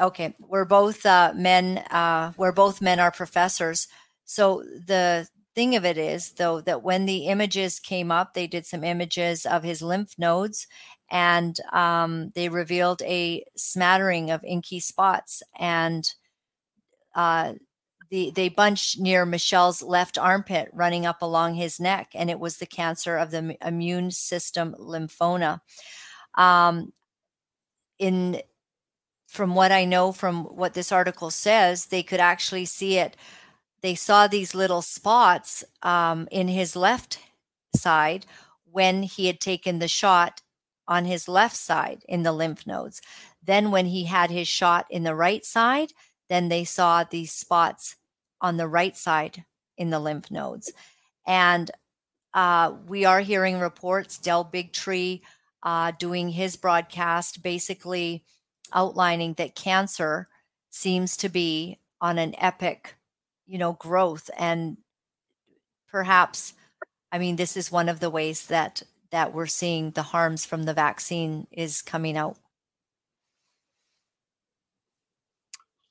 okay. 0.01 0.33
We're 0.39 0.65
both 0.65 1.05
uh, 1.05 1.33
men. 1.35 1.79
Uh, 1.91 2.31
we're 2.37 2.51
both 2.51 2.81
men 2.81 2.99
are 2.99 3.11
professors. 3.11 3.87
So 4.23 4.63
the 4.63 5.27
thing 5.53 5.75
of 5.75 5.85
it 5.85 5.97
is, 5.97 6.31
though, 6.31 6.61
that 6.61 6.83
when 6.83 7.05
the 7.05 7.27
images 7.27 7.79
came 7.79 8.11
up, 8.11 8.33
they 8.33 8.47
did 8.47 8.65
some 8.65 8.83
images 8.83 9.45
of 9.45 9.63
his 9.63 9.81
lymph 9.81 10.15
nodes, 10.17 10.67
and 11.11 11.57
um, 11.73 12.31
they 12.35 12.49
revealed 12.49 13.01
a 13.03 13.43
smattering 13.55 14.31
of 14.31 14.43
inky 14.43 14.79
spots 14.79 15.43
and. 15.59 16.13
Uh, 17.13 17.53
the, 18.09 18.31
they 18.31 18.49
bunched 18.49 18.99
near 18.99 19.25
Michel's 19.25 19.81
left 19.81 20.17
armpit, 20.17 20.69
running 20.73 21.05
up 21.05 21.21
along 21.21 21.55
his 21.55 21.79
neck, 21.79 22.11
and 22.13 22.29
it 22.29 22.39
was 22.39 22.57
the 22.57 22.65
cancer 22.65 23.17
of 23.17 23.31
the 23.31 23.57
immune 23.65 24.11
system 24.11 24.75
lymphoma. 24.79 25.61
Um, 26.35 26.91
in 27.97 28.41
from 29.27 29.55
what 29.55 29.71
I 29.71 29.85
know 29.85 30.11
from 30.11 30.43
what 30.45 30.73
this 30.73 30.91
article 30.91 31.31
says, 31.31 31.87
they 31.87 32.03
could 32.03 32.19
actually 32.19 32.65
see 32.65 32.97
it 32.97 33.17
they 33.85 33.93
saw 33.93 34.25
these 34.25 34.55
little 34.55 34.81
spots 34.81 35.63
um, 35.83 36.27
in 36.31 36.47
his 36.47 36.75
left 36.75 37.19
side 37.75 38.25
when 38.63 39.03
he 39.03 39.27
had 39.27 39.39
taken 39.39 39.77
the 39.77 39.87
shot 39.87 40.41
on 40.87 41.05
his 41.05 41.27
left 41.27 41.55
side 41.55 42.03
in 42.09 42.23
the 42.23 42.31
lymph 42.31 42.65
nodes. 42.65 42.99
Then, 43.43 43.69
when 43.69 43.85
he 43.85 44.05
had 44.05 44.31
his 44.31 44.47
shot 44.47 44.87
in 44.89 45.03
the 45.03 45.13
right 45.13 45.45
side, 45.45 45.91
then 46.29 46.49
they 46.49 46.63
saw 46.63 47.03
these 47.03 47.31
spots 47.31 47.95
on 48.41 48.57
the 48.57 48.67
right 48.67 48.95
side 48.95 49.45
in 49.77 49.89
the 49.89 49.99
lymph 49.99 50.31
nodes. 50.31 50.71
And 51.25 51.71
uh, 52.33 52.73
we 52.87 53.05
are 53.05 53.21
hearing 53.21 53.59
reports, 53.59 54.17
Del 54.17 54.45
Bigtree 54.45 55.21
uh, 55.63 55.91
doing 55.97 56.29
his 56.29 56.55
broadcast, 56.55 57.41
basically 57.41 58.23
outlining 58.73 59.33
that 59.33 59.55
cancer 59.55 60.27
seems 60.69 61.17
to 61.17 61.29
be 61.29 61.79
on 61.99 62.17
an 62.17 62.35
epic, 62.37 62.95
you 63.47 63.57
know, 63.57 63.73
growth. 63.73 64.29
And 64.37 64.77
perhaps, 65.89 66.53
I 67.11 67.17
mean, 67.17 67.35
this 67.37 67.57
is 67.57 67.71
one 67.71 67.89
of 67.89 67.99
the 67.99 68.09
ways 68.09 68.47
that 68.47 68.83
that 69.11 69.33
we're 69.33 69.45
seeing 69.45 69.91
the 69.91 70.01
harms 70.03 70.45
from 70.45 70.63
the 70.63 70.73
vaccine 70.73 71.47
is 71.51 71.81
coming 71.81 72.17
out. 72.17 72.37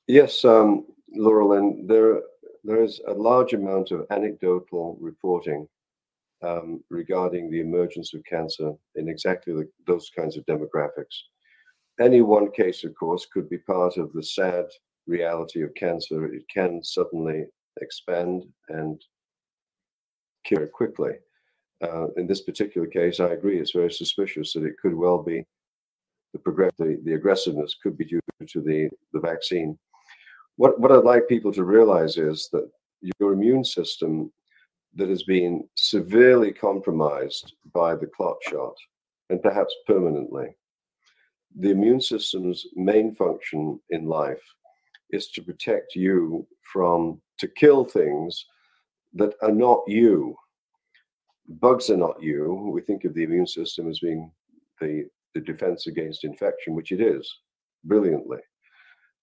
Yes, 0.07 0.45
um, 0.45 0.85
Laurel, 1.13 1.53
and 1.53 1.89
there 1.89 2.21
there 2.63 2.83
is 2.83 2.99
a 3.07 3.13
large 3.13 3.53
amount 3.53 3.91
of 3.91 4.05
anecdotal 4.09 4.97
reporting 4.99 5.67
um, 6.41 6.83
regarding 6.89 7.49
the 7.49 7.61
emergence 7.61 8.13
of 8.13 8.23
cancer 8.25 8.73
in 8.95 9.07
exactly 9.07 9.53
the, 9.53 9.69
those 9.85 10.11
kinds 10.15 10.37
of 10.37 10.45
demographics. 10.45 11.15
Any 11.99 12.21
one 12.21 12.51
case, 12.51 12.83
of 12.83 12.93
course, 12.95 13.27
could 13.31 13.49
be 13.49 13.59
part 13.59 13.97
of 13.97 14.11
the 14.13 14.23
sad 14.23 14.65
reality 15.07 15.61
of 15.63 15.73
cancer. 15.75 16.25
It 16.25 16.43
can 16.53 16.83
suddenly 16.83 17.45
expand 17.81 18.43
and 18.69 19.01
cure 20.43 20.67
quickly. 20.67 21.13
Uh, 21.81 22.07
in 22.17 22.27
this 22.27 22.41
particular 22.41 22.87
case, 22.87 23.19
I 23.19 23.29
agree, 23.29 23.59
it's 23.59 23.71
very 23.71 23.91
suspicious 23.91 24.53
that 24.53 24.65
it 24.65 24.77
could 24.81 24.95
well 24.95 25.21
be 25.21 25.45
the, 26.33 26.71
the, 26.77 26.99
the 27.03 27.13
aggressiveness 27.13 27.75
could 27.81 27.97
be 27.97 28.05
due 28.05 28.19
to 28.47 28.61
the, 28.61 28.89
the 29.13 29.19
vaccine. 29.19 29.77
What, 30.57 30.79
what 30.79 30.91
I'd 30.91 31.03
like 31.03 31.27
people 31.27 31.51
to 31.53 31.63
realize 31.63 32.17
is 32.17 32.49
that 32.53 32.69
your 33.19 33.33
immune 33.33 33.65
system 33.65 34.31
that 34.95 35.09
has 35.09 35.23
been 35.23 35.67
severely 35.75 36.51
compromised 36.51 37.53
by 37.73 37.95
the 37.95 38.07
clot 38.07 38.37
shot, 38.49 38.75
and 39.29 39.41
perhaps 39.41 39.75
permanently. 39.85 40.55
The 41.59 41.71
immune 41.71 42.01
system's 42.01 42.65
main 42.75 43.13
function 43.15 43.79
in 43.89 44.05
life 44.05 44.43
is 45.11 45.27
to 45.31 45.41
protect 45.41 45.95
you 45.95 46.47
from, 46.71 47.21
to 47.39 47.47
kill 47.47 47.83
things 47.83 48.45
that 49.13 49.33
are 49.41 49.51
not 49.51 49.81
you. 49.87 50.35
Bugs 51.47 51.89
are 51.89 51.97
not 51.97 52.21
you. 52.21 52.71
We 52.73 52.81
think 52.81 53.03
of 53.03 53.13
the 53.13 53.23
immune 53.23 53.47
system 53.47 53.89
as 53.89 53.99
being 53.99 54.31
the, 54.79 55.07
the 55.33 55.41
defense 55.41 55.87
against 55.87 56.23
infection, 56.23 56.73
which 56.73 56.91
it 56.91 57.01
is, 57.01 57.29
brilliantly. 57.83 58.39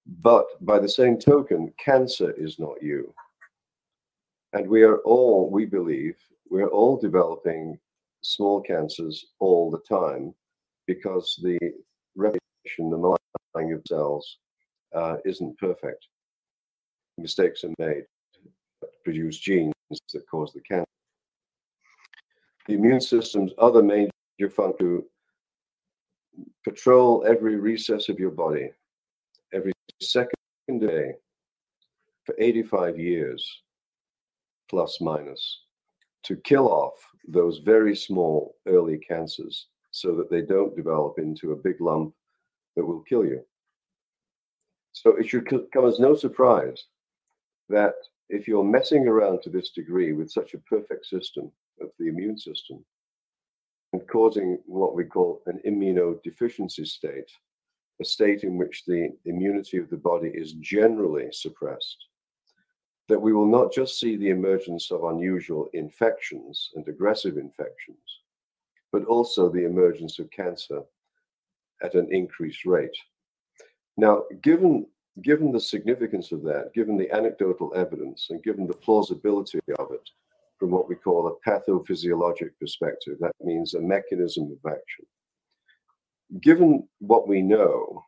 But 0.06 0.46
by 0.60 0.78
the 0.78 0.88
same 0.88 1.18
token, 1.18 1.72
cancer 1.78 2.32
is 2.32 2.58
not 2.58 2.82
you. 2.82 3.14
And 4.52 4.68
we 4.68 4.82
are 4.82 4.98
all, 4.98 5.48
we 5.50 5.64
believe, 5.64 6.16
we're 6.50 6.68
all 6.68 6.98
developing 6.98 7.78
small 8.22 8.60
cancers 8.60 9.24
all 9.38 9.70
the 9.70 9.80
time 9.88 10.34
because 10.86 11.40
the 11.42 11.58
replication, 12.14 12.90
the 12.90 12.98
multiplying 12.98 13.72
of 13.72 13.82
cells 13.86 14.38
uh, 14.94 15.16
isn't 15.24 15.58
perfect. 15.58 16.06
Mistakes 17.18 17.64
are 17.64 17.74
made 17.78 18.04
that 18.80 18.90
produce 19.04 19.38
genes 19.38 19.72
that 20.12 20.28
cause 20.30 20.52
the 20.52 20.60
cancer. 20.60 20.86
The 22.66 22.74
immune 22.74 23.00
system's 23.00 23.52
other 23.58 23.82
major 23.82 24.10
function 24.50 24.78
to 24.78 25.04
patrol 26.64 27.24
every 27.26 27.56
recess 27.56 28.08
of 28.08 28.18
your 28.18 28.30
body, 28.30 28.70
second 30.02 30.80
day 30.80 31.14
for 32.24 32.34
85 32.38 32.98
years 32.98 33.62
plus 34.68 35.00
minus, 35.00 35.60
to 36.24 36.36
kill 36.36 36.68
off 36.68 36.94
those 37.28 37.58
very 37.58 37.94
small 37.94 38.56
early 38.66 38.98
cancers 38.98 39.66
so 39.90 40.14
that 40.16 40.30
they 40.30 40.40
don't 40.40 40.74
develop 40.74 41.18
into 41.18 41.52
a 41.52 41.56
big 41.56 41.80
lump 41.80 42.14
that 42.76 42.84
will 42.84 43.02
kill 43.02 43.24
you. 43.24 43.40
So 44.92 45.16
it 45.16 45.28
should 45.28 45.46
come 45.72 45.86
as 45.86 45.98
no 45.98 46.14
surprise 46.14 46.84
that 47.68 47.94
if 48.28 48.48
you're 48.48 48.64
messing 48.64 49.06
around 49.06 49.42
to 49.42 49.50
this 49.50 49.70
degree 49.70 50.12
with 50.12 50.30
such 50.30 50.54
a 50.54 50.58
perfect 50.58 51.06
system 51.06 51.50
of 51.80 51.90
the 51.98 52.08
immune 52.08 52.38
system 52.38 52.84
and 53.92 54.06
causing 54.08 54.58
what 54.64 54.94
we 54.94 55.04
call 55.04 55.42
an 55.46 55.60
immunodeficiency 55.66 56.86
state, 56.86 57.30
a 58.00 58.04
state 58.04 58.42
in 58.42 58.56
which 58.56 58.84
the 58.84 59.10
immunity 59.24 59.78
of 59.78 59.90
the 59.90 59.96
body 59.96 60.30
is 60.34 60.52
generally 60.54 61.28
suppressed, 61.32 62.06
that 63.08 63.20
we 63.20 63.32
will 63.32 63.46
not 63.46 63.72
just 63.72 64.00
see 64.00 64.16
the 64.16 64.30
emergence 64.30 64.90
of 64.90 65.04
unusual 65.04 65.68
infections 65.72 66.70
and 66.74 66.86
aggressive 66.88 67.36
infections, 67.36 68.20
but 68.90 69.04
also 69.04 69.48
the 69.48 69.64
emergence 69.64 70.18
of 70.18 70.30
cancer 70.30 70.82
at 71.82 71.94
an 71.94 72.08
increased 72.10 72.64
rate. 72.64 72.96
Now, 73.96 74.24
given 74.42 74.86
given 75.20 75.52
the 75.52 75.60
significance 75.60 76.32
of 76.32 76.42
that, 76.42 76.72
given 76.74 76.96
the 76.96 77.10
anecdotal 77.14 77.70
evidence, 77.76 78.28
and 78.30 78.42
given 78.42 78.66
the 78.66 78.72
plausibility 78.72 79.60
of 79.78 79.92
it 79.92 80.08
from 80.58 80.70
what 80.70 80.88
we 80.88 80.94
call 80.94 81.26
a 81.26 81.50
pathophysiologic 81.50 82.50
perspective, 82.58 83.18
that 83.20 83.34
means 83.42 83.74
a 83.74 83.80
mechanism 83.80 84.44
of 84.44 84.72
action. 84.72 85.04
Given 86.40 86.88
what 87.00 87.28
we 87.28 87.42
know, 87.42 88.02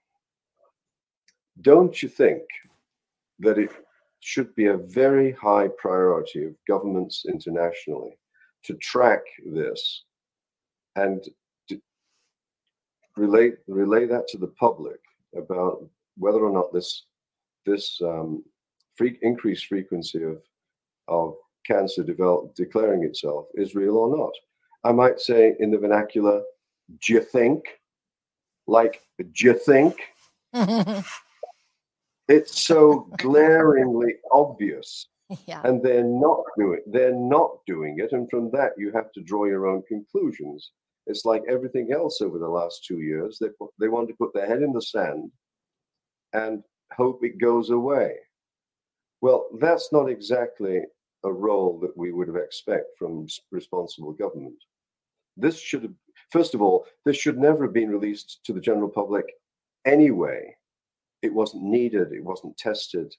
don't 1.61 2.03
you 2.03 2.09
think 2.09 2.43
that 3.41 3.59
it 3.59 3.71
should 4.21 4.55
be 4.55 4.67
a 4.67 4.79
very 4.79 5.33
high 5.33 5.69
priority 5.79 6.45
of 6.45 6.55
governments 6.67 7.27
internationally 7.29 8.17
to 8.65 8.75
track 8.75 9.21
this 9.45 10.05
and 10.97 11.29
relate 13.17 13.55
relay 13.69 14.07
that 14.07 14.27
to 14.29 14.39
the 14.39 14.49
public 14.59 14.99
about 15.37 15.87
whether 16.17 16.41
or 16.41 16.53
not 16.53 16.73
this 16.73 17.05
this 17.67 18.01
um, 18.03 18.43
free, 18.97 19.19
increased 19.23 19.67
frequency 19.67 20.23
of 20.23 20.43
of 21.09 21.35
cancer 21.67 22.03
develop, 22.03 22.55
declaring 22.55 23.05
itself 23.05 23.47
is 23.55 23.75
real 23.75 23.97
or 23.97 24.17
not. 24.17 24.33
I 24.85 24.93
might 24.93 25.21
say 25.21 25.55
in 25.61 25.71
the 25.71 25.79
vernacular, 25.79 26.43
do 27.03 27.13
you 27.13 27.21
think? 27.21 27.65
Like, 28.67 29.03
do 29.19 29.47
you 29.47 29.55
think? 29.55 30.01
it's 32.29 32.61
so 32.61 33.11
glaringly 33.19 34.15
obvious. 34.31 35.09
Yeah. 35.47 35.63
and 35.65 35.83
they're 35.83 36.05
not 36.05 36.43
doing 36.59 36.81
they're 36.87 37.15
not 37.15 37.59
doing 37.67 37.99
it. 37.99 38.13
And 38.13 38.29
from 38.29 38.51
that 38.51 38.73
you 38.77 38.93
have 38.93 39.11
to 39.13 39.23
draw 39.23 39.47
your 39.47 39.67
own 39.67 39.83
conclusions. 39.89 40.71
It's 41.07 41.25
like 41.25 41.43
everything 41.49 41.93
else 41.93 42.21
over 42.21 42.39
the 42.39 42.49
last 42.49 42.85
two 42.85 43.01
years. 43.01 43.39
They 43.39 43.49
put, 43.59 43.71
they 43.79 43.89
want 43.89 44.09
to 44.09 44.15
put 44.15 44.33
their 44.35 44.47
head 44.47 44.63
in 44.63 44.73
the 44.73 44.83
sand 44.83 45.31
and 46.35 46.63
hope 46.93 47.25
it 47.25 47.41
goes 47.41 47.71
away. 47.71 48.17
Well 49.23 49.47
that's 49.59 49.93
not 49.93 50.11
exactly 50.11 50.83
a 51.25 51.33
role 51.33 51.81
that 51.81 51.97
we 51.97 52.13
would 52.13 52.29
have 52.29 52.37
expect 52.37 52.99
from 52.99 53.27
responsible 53.51 54.13
government. 54.13 54.63
This 55.39 55.59
should 55.59 55.83
have 55.85 55.95
first 56.31 56.55
of 56.55 56.63
all 56.63 56.87
this 57.05 57.17
should 57.17 57.39
never 57.39 57.65
have 57.65 57.73
been 57.73 57.91
released 57.91 58.41
to 58.45 58.53
the 58.53 58.61
general 58.61 58.89
public 58.89 59.27
anyway 59.85 60.55
it 61.25 61.33
wasn't 61.33 61.63
needed, 61.65 62.13
it 62.13 62.23
wasn't 62.23 62.57
tested, 62.59 63.15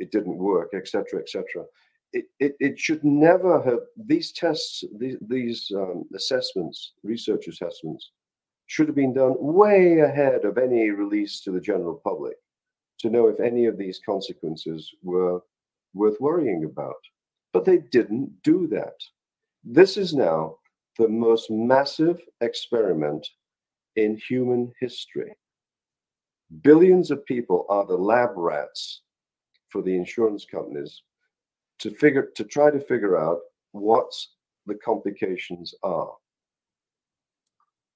it 0.00 0.10
didn't 0.10 0.36
work, 0.36 0.74
etc., 0.74 1.20
etc. 1.20 1.64
It, 2.12 2.24
it, 2.40 2.56
it 2.58 2.78
should 2.78 3.04
never 3.04 3.62
have 3.62 3.78
these 3.96 4.32
tests, 4.32 4.82
these, 4.98 5.16
these 5.28 5.70
um, 5.74 6.04
assessments, 6.14 6.94
research 7.04 7.46
assessments, 7.46 8.10
should 8.66 8.88
have 8.88 8.96
been 8.96 9.14
done 9.14 9.36
way 9.38 10.00
ahead 10.00 10.44
of 10.44 10.58
any 10.58 10.90
release 10.90 11.42
to 11.42 11.52
the 11.52 11.60
general 11.60 12.00
public 12.02 12.34
to 12.98 13.10
know 13.10 13.28
if 13.28 13.38
any 13.38 13.66
of 13.66 13.78
these 13.78 14.00
consequences 14.04 14.92
were 15.02 15.40
worth 15.92 16.20
worrying 16.20 16.64
about. 16.64 17.02
But 17.52 17.64
they 17.64 17.78
didn't 17.78 18.42
do 18.42 18.66
that. 18.68 18.94
This 19.62 19.96
is 19.96 20.12
now 20.12 20.56
the 20.98 21.08
most 21.08 21.50
massive 21.50 22.20
experiment 22.40 23.26
in 23.96 24.16
human 24.16 24.72
history. 24.80 25.34
Billions 26.62 27.10
of 27.10 27.24
people 27.26 27.66
are 27.68 27.86
the 27.86 27.96
lab 27.96 28.30
rats 28.36 29.02
for 29.68 29.82
the 29.82 29.94
insurance 29.94 30.44
companies 30.44 31.02
to 31.80 31.90
figure 31.90 32.30
to 32.36 32.44
try 32.44 32.70
to 32.70 32.80
figure 32.80 33.18
out 33.18 33.40
what 33.72 34.12
the 34.66 34.74
complications 34.76 35.74
are. 35.82 36.12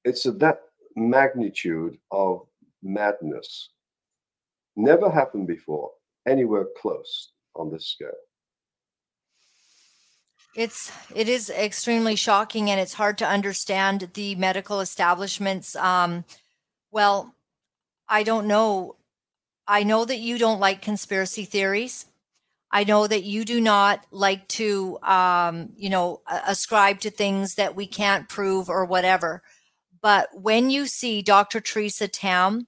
It's 0.05 0.27
of 0.27 0.39
that 0.41 0.61
magnitude 0.97 1.99
of 2.11 2.47
madness. 2.83 3.71
Never 4.77 5.11
happened 5.11 5.47
before, 5.47 5.91
anywhere 6.27 6.67
close 6.81 7.33
on 7.55 7.71
this 7.71 7.87
scale. 7.87 8.11
It's 10.55 10.91
it 11.15 11.29
is 11.29 11.51
extremely 11.51 12.17
shocking, 12.17 12.71
and 12.71 12.81
it's 12.81 12.95
hard 12.95 13.19
to 13.19 13.29
understand 13.29 14.11
the 14.15 14.35
medical 14.35 14.81
establishments. 14.81 15.77
Um, 15.77 16.25
well, 16.91 17.35
I 18.09 18.23
don't 18.23 18.47
know. 18.47 18.97
I 19.67 19.83
know 19.83 20.05
that 20.05 20.19
you 20.19 20.39
don't 20.39 20.61
like 20.61 20.81
conspiracy 20.83 21.45
theories. 21.45 22.07
I 22.71 22.85
know 22.85 23.07
that 23.07 23.25
you 23.25 23.45
do 23.45 23.61
not 23.61 24.05
like 24.11 24.47
to, 24.49 24.99
um, 25.03 25.71
you 25.77 25.89
know, 25.89 26.21
ascribe 26.47 27.01
to 27.01 27.11
things 27.11 27.55
that 27.55 27.75
we 27.75 27.87
can't 27.87 28.29
prove 28.29 28.69
or 28.69 28.85
whatever. 28.85 29.43
But 30.03 30.29
when 30.35 30.71
you 30.71 30.87
see 30.87 31.23
Dr. 31.23 31.61
Theresa 31.61 32.09
Tam 32.09 32.67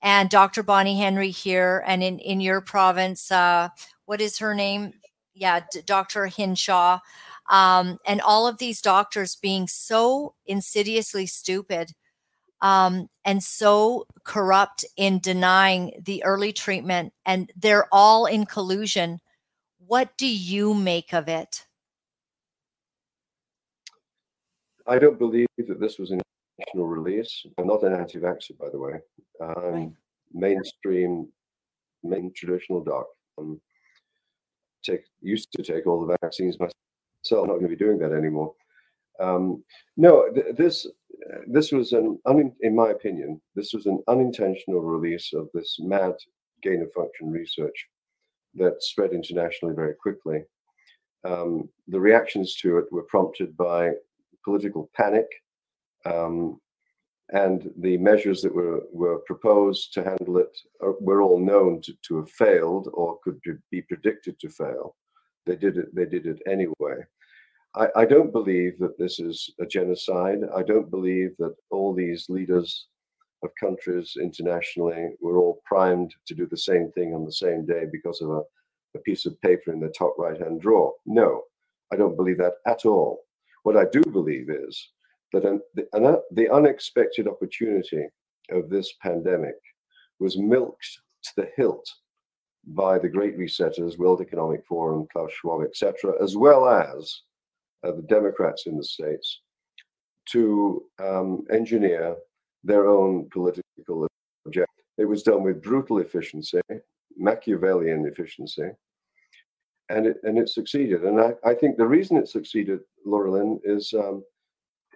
and 0.00 0.30
Dr. 0.30 0.62
Bonnie 0.62 0.98
Henry 0.98 1.30
here, 1.30 1.82
and 1.86 2.02
in 2.02 2.18
in 2.18 2.40
your 2.40 2.60
province, 2.60 3.30
uh, 3.30 3.70
what 4.06 4.20
is 4.20 4.38
her 4.38 4.54
name? 4.54 4.94
Yeah, 5.34 5.60
D- 5.72 5.82
Dr. 5.84 6.26
Hinshaw, 6.26 6.98
um, 7.48 7.98
and 8.06 8.20
all 8.20 8.46
of 8.46 8.58
these 8.58 8.80
doctors 8.80 9.36
being 9.36 9.66
so 9.66 10.34
insidiously 10.46 11.26
stupid 11.26 11.94
um, 12.60 13.08
and 13.24 13.42
so 13.42 14.06
corrupt 14.24 14.84
in 14.96 15.18
denying 15.18 15.92
the 16.04 16.22
early 16.24 16.52
treatment, 16.52 17.12
and 17.26 17.50
they're 17.56 17.88
all 17.92 18.26
in 18.26 18.46
collusion. 18.46 19.20
What 19.86 20.16
do 20.16 20.26
you 20.26 20.72
make 20.72 21.12
of 21.12 21.28
it? 21.28 21.66
I 24.86 24.98
don't 24.98 25.18
believe 25.18 25.46
that 25.58 25.80
this 25.80 25.98
was 25.98 26.10
an 26.10 26.22
national 26.58 26.86
release. 26.86 27.44
I'm 27.58 27.66
not 27.66 27.82
an 27.82 27.94
anti-vaxxer, 27.94 28.58
by 28.58 28.68
the 28.70 28.78
way. 28.78 28.94
Um, 29.40 29.72
right. 29.72 29.90
Mainstream, 30.32 31.28
main 32.02 32.32
traditional 32.34 32.82
doc. 32.82 33.06
Um, 33.38 33.60
take 34.82 35.04
used 35.20 35.52
to 35.52 35.62
take 35.62 35.86
all 35.86 36.04
the 36.04 36.16
vaccines 36.22 36.58
myself. 36.58 36.74
I'm 37.30 37.46
not 37.46 37.58
going 37.58 37.62
to 37.62 37.68
be 37.68 37.76
doing 37.76 37.98
that 37.98 38.12
anymore. 38.12 38.54
Um, 39.20 39.62
no, 39.96 40.28
th- 40.32 40.56
this 40.56 40.86
this 41.46 41.72
was 41.72 41.92
an 41.92 42.18
un- 42.26 42.54
in 42.60 42.74
my 42.74 42.90
opinion, 42.90 43.40
this 43.54 43.72
was 43.72 43.86
an 43.86 44.02
unintentional 44.08 44.80
release 44.80 45.32
of 45.32 45.48
this 45.54 45.76
mad 45.80 46.14
gain 46.62 46.82
of 46.82 46.92
function 46.92 47.30
research 47.30 47.88
that 48.54 48.82
spread 48.82 49.12
internationally 49.12 49.74
very 49.74 49.94
quickly. 49.94 50.42
Um, 51.24 51.68
the 51.88 52.00
reactions 52.00 52.56
to 52.56 52.78
it 52.78 52.86
were 52.90 53.04
prompted 53.04 53.56
by 53.56 53.92
political 54.44 54.90
panic, 54.94 55.26
um, 56.04 56.60
and 57.30 57.70
the 57.78 57.96
measures 57.98 58.42
that 58.42 58.54
were, 58.54 58.82
were 58.92 59.18
proposed 59.20 59.92
to 59.94 60.04
handle 60.04 60.38
it 60.38 60.56
uh, 60.84 60.92
were 61.00 61.22
all 61.22 61.38
known 61.38 61.80
to, 61.82 61.94
to 62.06 62.16
have 62.16 62.30
failed 62.30 62.88
or 62.92 63.18
could 63.24 63.40
be 63.70 63.82
predicted 63.82 64.38
to 64.38 64.48
fail. 64.48 64.96
They 65.46 65.56
did 65.56 65.76
it. 65.76 65.94
They 65.94 66.04
did 66.04 66.26
it 66.26 66.40
anyway. 66.46 67.04
I, 67.74 67.88
I 67.96 68.04
don't 68.04 68.32
believe 68.32 68.78
that 68.78 68.98
this 68.98 69.18
is 69.18 69.54
a 69.60 69.66
genocide. 69.66 70.40
I 70.54 70.62
don't 70.62 70.90
believe 70.90 71.30
that 71.38 71.54
all 71.70 71.94
these 71.94 72.28
leaders 72.28 72.86
of 73.42 73.50
countries 73.58 74.16
internationally 74.20 75.10
were 75.20 75.38
all 75.38 75.62
primed 75.64 76.14
to 76.26 76.34
do 76.34 76.46
the 76.46 76.56
same 76.56 76.92
thing 76.92 77.14
on 77.14 77.24
the 77.24 77.32
same 77.32 77.66
day 77.66 77.86
because 77.90 78.20
of 78.20 78.30
a, 78.30 78.42
a 78.94 78.98
piece 79.00 79.26
of 79.26 79.40
paper 79.40 79.72
in 79.72 79.80
the 79.80 79.92
top 79.98 80.14
right 80.18 80.40
hand 80.40 80.60
drawer. 80.60 80.92
No, 81.06 81.42
I 81.92 81.96
don't 81.96 82.16
believe 82.16 82.38
that 82.38 82.54
at 82.66 82.84
all. 82.84 83.20
What 83.62 83.76
I 83.76 83.84
do 83.90 84.02
believe 84.02 84.50
is 84.50 84.90
that 85.32 85.44
an, 85.44 85.60
the, 85.74 85.86
an, 85.92 86.16
the 86.32 86.50
unexpected 86.50 87.26
opportunity 87.26 88.06
of 88.50 88.68
this 88.68 88.94
pandemic 89.02 89.56
was 90.20 90.36
milked 90.36 91.00
to 91.22 91.30
the 91.36 91.48
hilt 91.56 91.88
by 92.68 92.98
the 92.98 93.08
great 93.08 93.36
resetters, 93.38 93.98
World 93.98 94.20
Economic 94.20 94.64
Forum, 94.66 95.06
Klaus 95.12 95.32
Schwab, 95.32 95.62
etc., 95.62 96.12
as 96.22 96.36
well 96.36 96.68
as 96.68 97.22
uh, 97.84 97.92
the 97.92 98.02
Democrats 98.02 98.66
in 98.66 98.76
the 98.76 98.84
states, 98.84 99.40
to 100.30 100.84
um, 101.02 101.44
engineer 101.50 102.14
their 102.62 102.86
own 102.86 103.28
political 103.30 104.06
objective. 104.46 104.68
It 104.98 105.06
was 105.06 105.24
done 105.24 105.42
with 105.42 105.62
brutal 105.62 105.98
efficiency, 105.98 106.60
Machiavellian 107.16 108.06
efficiency, 108.06 108.70
and 109.88 110.06
it 110.06 110.18
and 110.22 110.38
it 110.38 110.48
succeeded. 110.48 111.02
And 111.02 111.20
I, 111.20 111.32
I 111.44 111.54
think 111.54 111.76
the 111.76 111.86
reason 111.86 112.16
it 112.16 112.28
succeeded, 112.28 112.80
Laura 113.04 113.32
Lynn, 113.32 113.60
is 113.64 113.92
um, 113.94 114.22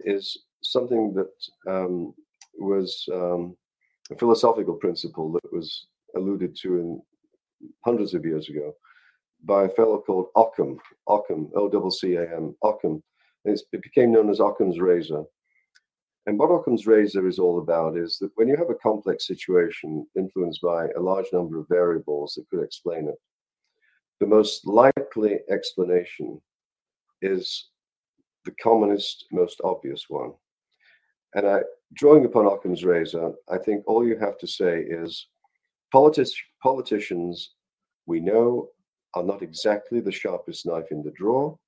is 0.05 0.45
something 0.63 1.15
that 1.15 1.73
um, 1.73 2.15
was 2.59 3.09
um, 3.13 3.57
a 4.11 4.17
philosophical 4.17 4.75
principle 4.75 5.33
that 5.33 5.53
was 5.53 5.87
alluded 6.15 6.57
to 6.63 6.79
in 6.79 7.03
hundreds 7.85 8.15
of 8.15 8.25
years 8.25 8.49
ago 8.49 8.75
by 9.45 9.65
a 9.65 9.69
fellow 9.69 10.01
called 10.01 10.29
Occam, 10.37 10.79
Occam, 11.09 11.51
O-C-C-A-M, 11.55 12.55
Occam. 12.63 13.03
it 13.45 13.83
became 13.83 14.13
known 14.13 14.31
as 14.31 14.41
Occam's 14.41 14.81
razor. 14.81 15.25
And 16.27 16.39
what 16.39 16.51
Occam's 16.51 16.87
razor 16.87 17.29
is 17.29 17.39
all 17.39 17.61
about 17.61 17.97
is 17.97 18.19
that 18.19 18.33
when 18.35 18.49
you 18.49 18.57
have 18.57 18.71
a 18.71 18.75
complex 18.75 19.27
situation 19.27 20.07
influenced 20.17 20.61
by 20.61 20.89
a 20.89 21.01
large 21.01 21.27
number 21.33 21.59
of 21.61 21.69
variables 21.69 22.35
that 22.35 22.49
could 22.51 22.65
explain 22.65 23.09
it, 23.09 23.15
the 24.19 24.27
most 24.27 24.67
likely 24.67 25.39
explanation 25.51 26.41
is 27.23 27.69
the 28.47 28.53
commonest, 28.63 29.27
most 29.31 29.61
obvious 29.63 30.07
one. 30.09 30.33
And 31.35 31.47
I, 31.47 31.61
drawing 31.93 32.25
upon 32.25 32.47
Occam's 32.47 32.85
razor, 32.85 33.33
I 33.51 33.59
think 33.59 33.85
all 33.87 34.07
you 34.07 34.17
have 34.17 34.39
to 34.39 34.47
say 34.47 34.81
is 34.81 35.27
politi- 35.93 36.33
politicians 36.63 37.51
we 38.07 38.21
know 38.21 38.69
are 39.15 39.23
not 39.23 39.43
exactly 39.43 40.01
the 40.01 40.13
sharpest 40.13 40.65
knife 40.65 40.91
in 40.91 41.03
the 41.03 41.11
drawer. 41.11 41.59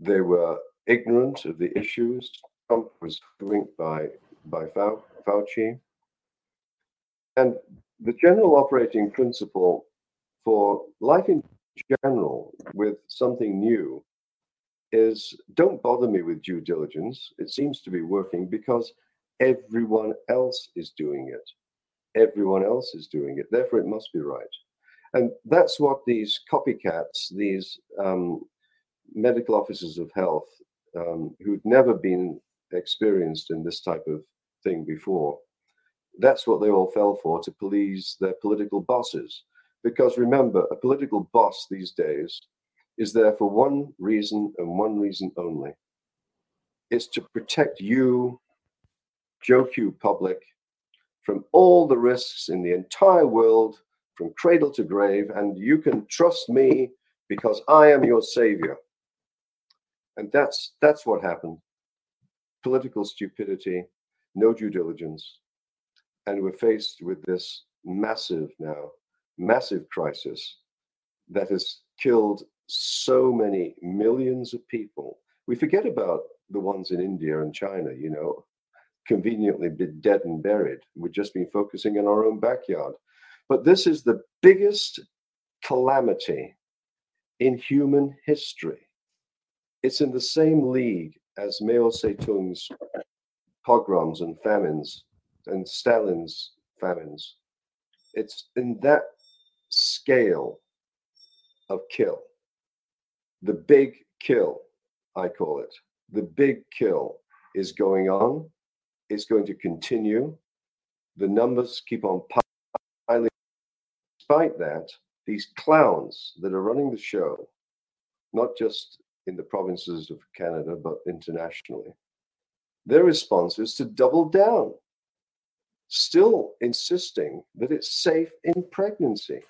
They 0.00 0.20
were 0.20 0.58
ignorant 0.86 1.44
of 1.44 1.58
the 1.58 1.76
issues. 1.78 2.30
Trump 2.66 2.88
was 3.00 3.20
linked 3.40 3.76
by, 3.76 4.08
by 4.46 4.64
Fauci. 5.26 5.78
And 7.36 7.54
the 8.00 8.12
general 8.14 8.56
operating 8.56 9.10
principle 9.10 9.86
for 10.42 10.84
life 11.00 11.28
in 11.28 11.42
general 12.02 12.52
with 12.74 12.96
something 13.06 13.60
new 13.60 14.02
is 14.92 15.36
don't 15.54 15.82
bother 15.82 16.08
me 16.08 16.22
with 16.22 16.42
due 16.42 16.60
diligence. 16.60 17.32
It 17.38 17.50
seems 17.50 17.80
to 17.82 17.90
be 17.90 18.02
working 18.02 18.46
because 18.46 18.92
everyone 19.40 20.14
else 20.28 20.70
is 20.76 20.92
doing 20.96 21.32
it. 21.32 22.20
Everyone 22.20 22.64
else 22.64 22.94
is 22.94 23.06
doing 23.06 23.38
it. 23.38 23.46
Therefore, 23.50 23.80
it 23.80 23.86
must 23.86 24.12
be 24.12 24.20
right. 24.20 24.46
And 25.14 25.30
that's 25.44 25.80
what 25.80 26.00
these 26.06 26.40
copycats, 26.50 27.34
these 27.34 27.78
um, 28.02 28.42
medical 29.14 29.54
officers 29.54 29.98
of 29.98 30.10
health 30.14 30.48
um, 30.96 31.34
who'd 31.40 31.64
never 31.64 31.94
been 31.94 32.40
experienced 32.72 33.50
in 33.50 33.64
this 33.64 33.80
type 33.80 34.04
of 34.06 34.22
thing 34.64 34.84
before, 34.84 35.38
that's 36.18 36.46
what 36.46 36.60
they 36.60 36.68
all 36.68 36.90
fell 36.90 37.18
for 37.22 37.40
to 37.42 37.52
please 37.52 38.16
their 38.20 38.34
political 38.42 38.80
bosses. 38.80 39.44
Because 39.84 40.18
remember, 40.18 40.64
a 40.70 40.76
political 40.76 41.30
boss 41.32 41.66
these 41.70 41.92
days 41.92 42.40
is 42.98 43.12
there 43.12 43.32
for 43.38 43.48
one 43.48 43.92
reason 43.98 44.52
and 44.58 44.68
one 44.68 44.98
reason 44.98 45.32
only 45.36 45.72
it's 46.90 47.06
to 47.08 47.20
protect 47.20 47.80
you, 47.80 48.40
Joe 49.42 49.64
Q 49.64 49.94
public, 50.00 50.42
from 51.22 51.44
all 51.52 51.86
the 51.86 51.98
risks 51.98 52.48
in 52.48 52.62
the 52.62 52.72
entire 52.72 53.26
world 53.26 53.80
from 54.14 54.32
cradle 54.36 54.70
to 54.72 54.82
grave, 54.82 55.30
and 55.36 55.56
you 55.56 55.78
can 55.78 56.04
trust 56.06 56.48
me 56.48 56.90
because 57.28 57.62
I 57.68 57.92
am 57.92 58.02
your 58.04 58.22
savior. 58.22 58.76
And 60.16 60.30
that's 60.32 60.72
that's 60.80 61.06
what 61.06 61.22
happened. 61.22 61.58
Political 62.64 63.04
stupidity, 63.04 63.84
no 64.34 64.52
due 64.52 64.70
diligence, 64.70 65.38
and 66.26 66.42
we're 66.42 66.52
faced 66.52 67.02
with 67.02 67.22
this 67.22 67.64
massive 67.84 68.50
now, 68.58 68.90
massive 69.36 69.88
crisis 69.90 70.56
that 71.30 71.50
has 71.50 71.82
killed 72.00 72.42
so 72.68 73.32
many 73.32 73.74
millions 73.82 74.54
of 74.54 74.66
people. 74.68 75.18
We 75.46 75.56
forget 75.56 75.86
about 75.86 76.20
the 76.50 76.60
ones 76.60 76.90
in 76.90 77.00
India 77.00 77.40
and 77.40 77.54
China, 77.54 77.90
you 77.92 78.10
know, 78.10 78.44
conveniently 79.06 79.70
dead 80.00 80.20
and 80.24 80.42
buried. 80.42 80.80
We've 80.94 81.12
just 81.12 81.34
been 81.34 81.48
focusing 81.52 81.96
in 81.96 82.06
our 82.06 82.24
own 82.24 82.38
backyard. 82.38 82.94
But 83.48 83.64
this 83.64 83.86
is 83.86 84.02
the 84.02 84.20
biggest 84.42 85.00
calamity 85.64 86.54
in 87.40 87.56
human 87.56 88.14
history. 88.26 88.88
It's 89.82 90.02
in 90.02 90.12
the 90.12 90.20
same 90.20 90.68
league 90.68 91.18
as 91.38 91.60
Mao 91.62 91.88
Zedong's 91.88 92.68
pogroms 93.64 94.20
and 94.20 94.38
famines 94.42 95.04
and 95.46 95.66
Stalin's 95.66 96.52
famines. 96.80 97.36
It's 98.14 98.48
in 98.56 98.78
that 98.82 99.02
scale 99.70 100.60
of 101.70 101.80
kill. 101.90 102.20
The 103.42 103.54
big 103.54 103.96
kill, 104.20 104.60
I 105.16 105.28
call 105.28 105.60
it. 105.60 105.74
The 106.12 106.22
big 106.22 106.62
kill 106.70 107.18
is 107.54 107.72
going 107.72 108.08
on. 108.08 108.48
It's 109.10 109.24
going 109.24 109.46
to 109.46 109.54
continue. 109.54 110.36
The 111.16 111.28
numbers 111.28 111.82
keep 111.86 112.04
on 112.04 112.22
piling 113.06 113.28
despite 114.18 114.58
that, 114.58 114.90
these 115.26 115.48
clowns 115.56 116.34
that 116.40 116.52
are 116.52 116.62
running 116.62 116.90
the 116.90 116.98
show 116.98 117.48
not 118.32 118.50
just 118.56 119.00
in 119.26 119.36
the 119.36 119.42
provinces 119.42 120.10
of 120.10 120.20
Canada, 120.34 120.76
but 120.76 120.98
internationally, 121.06 121.92
their 122.86 123.04
response 123.04 123.58
is 123.58 123.74
to 123.74 123.84
double 123.84 124.28
down, 124.28 124.74
still 125.88 126.52
insisting 126.60 127.42
that 127.54 127.72
it's 127.72 128.02
safe 128.02 128.30
in 128.44 128.64
pregnancy. 128.70 129.40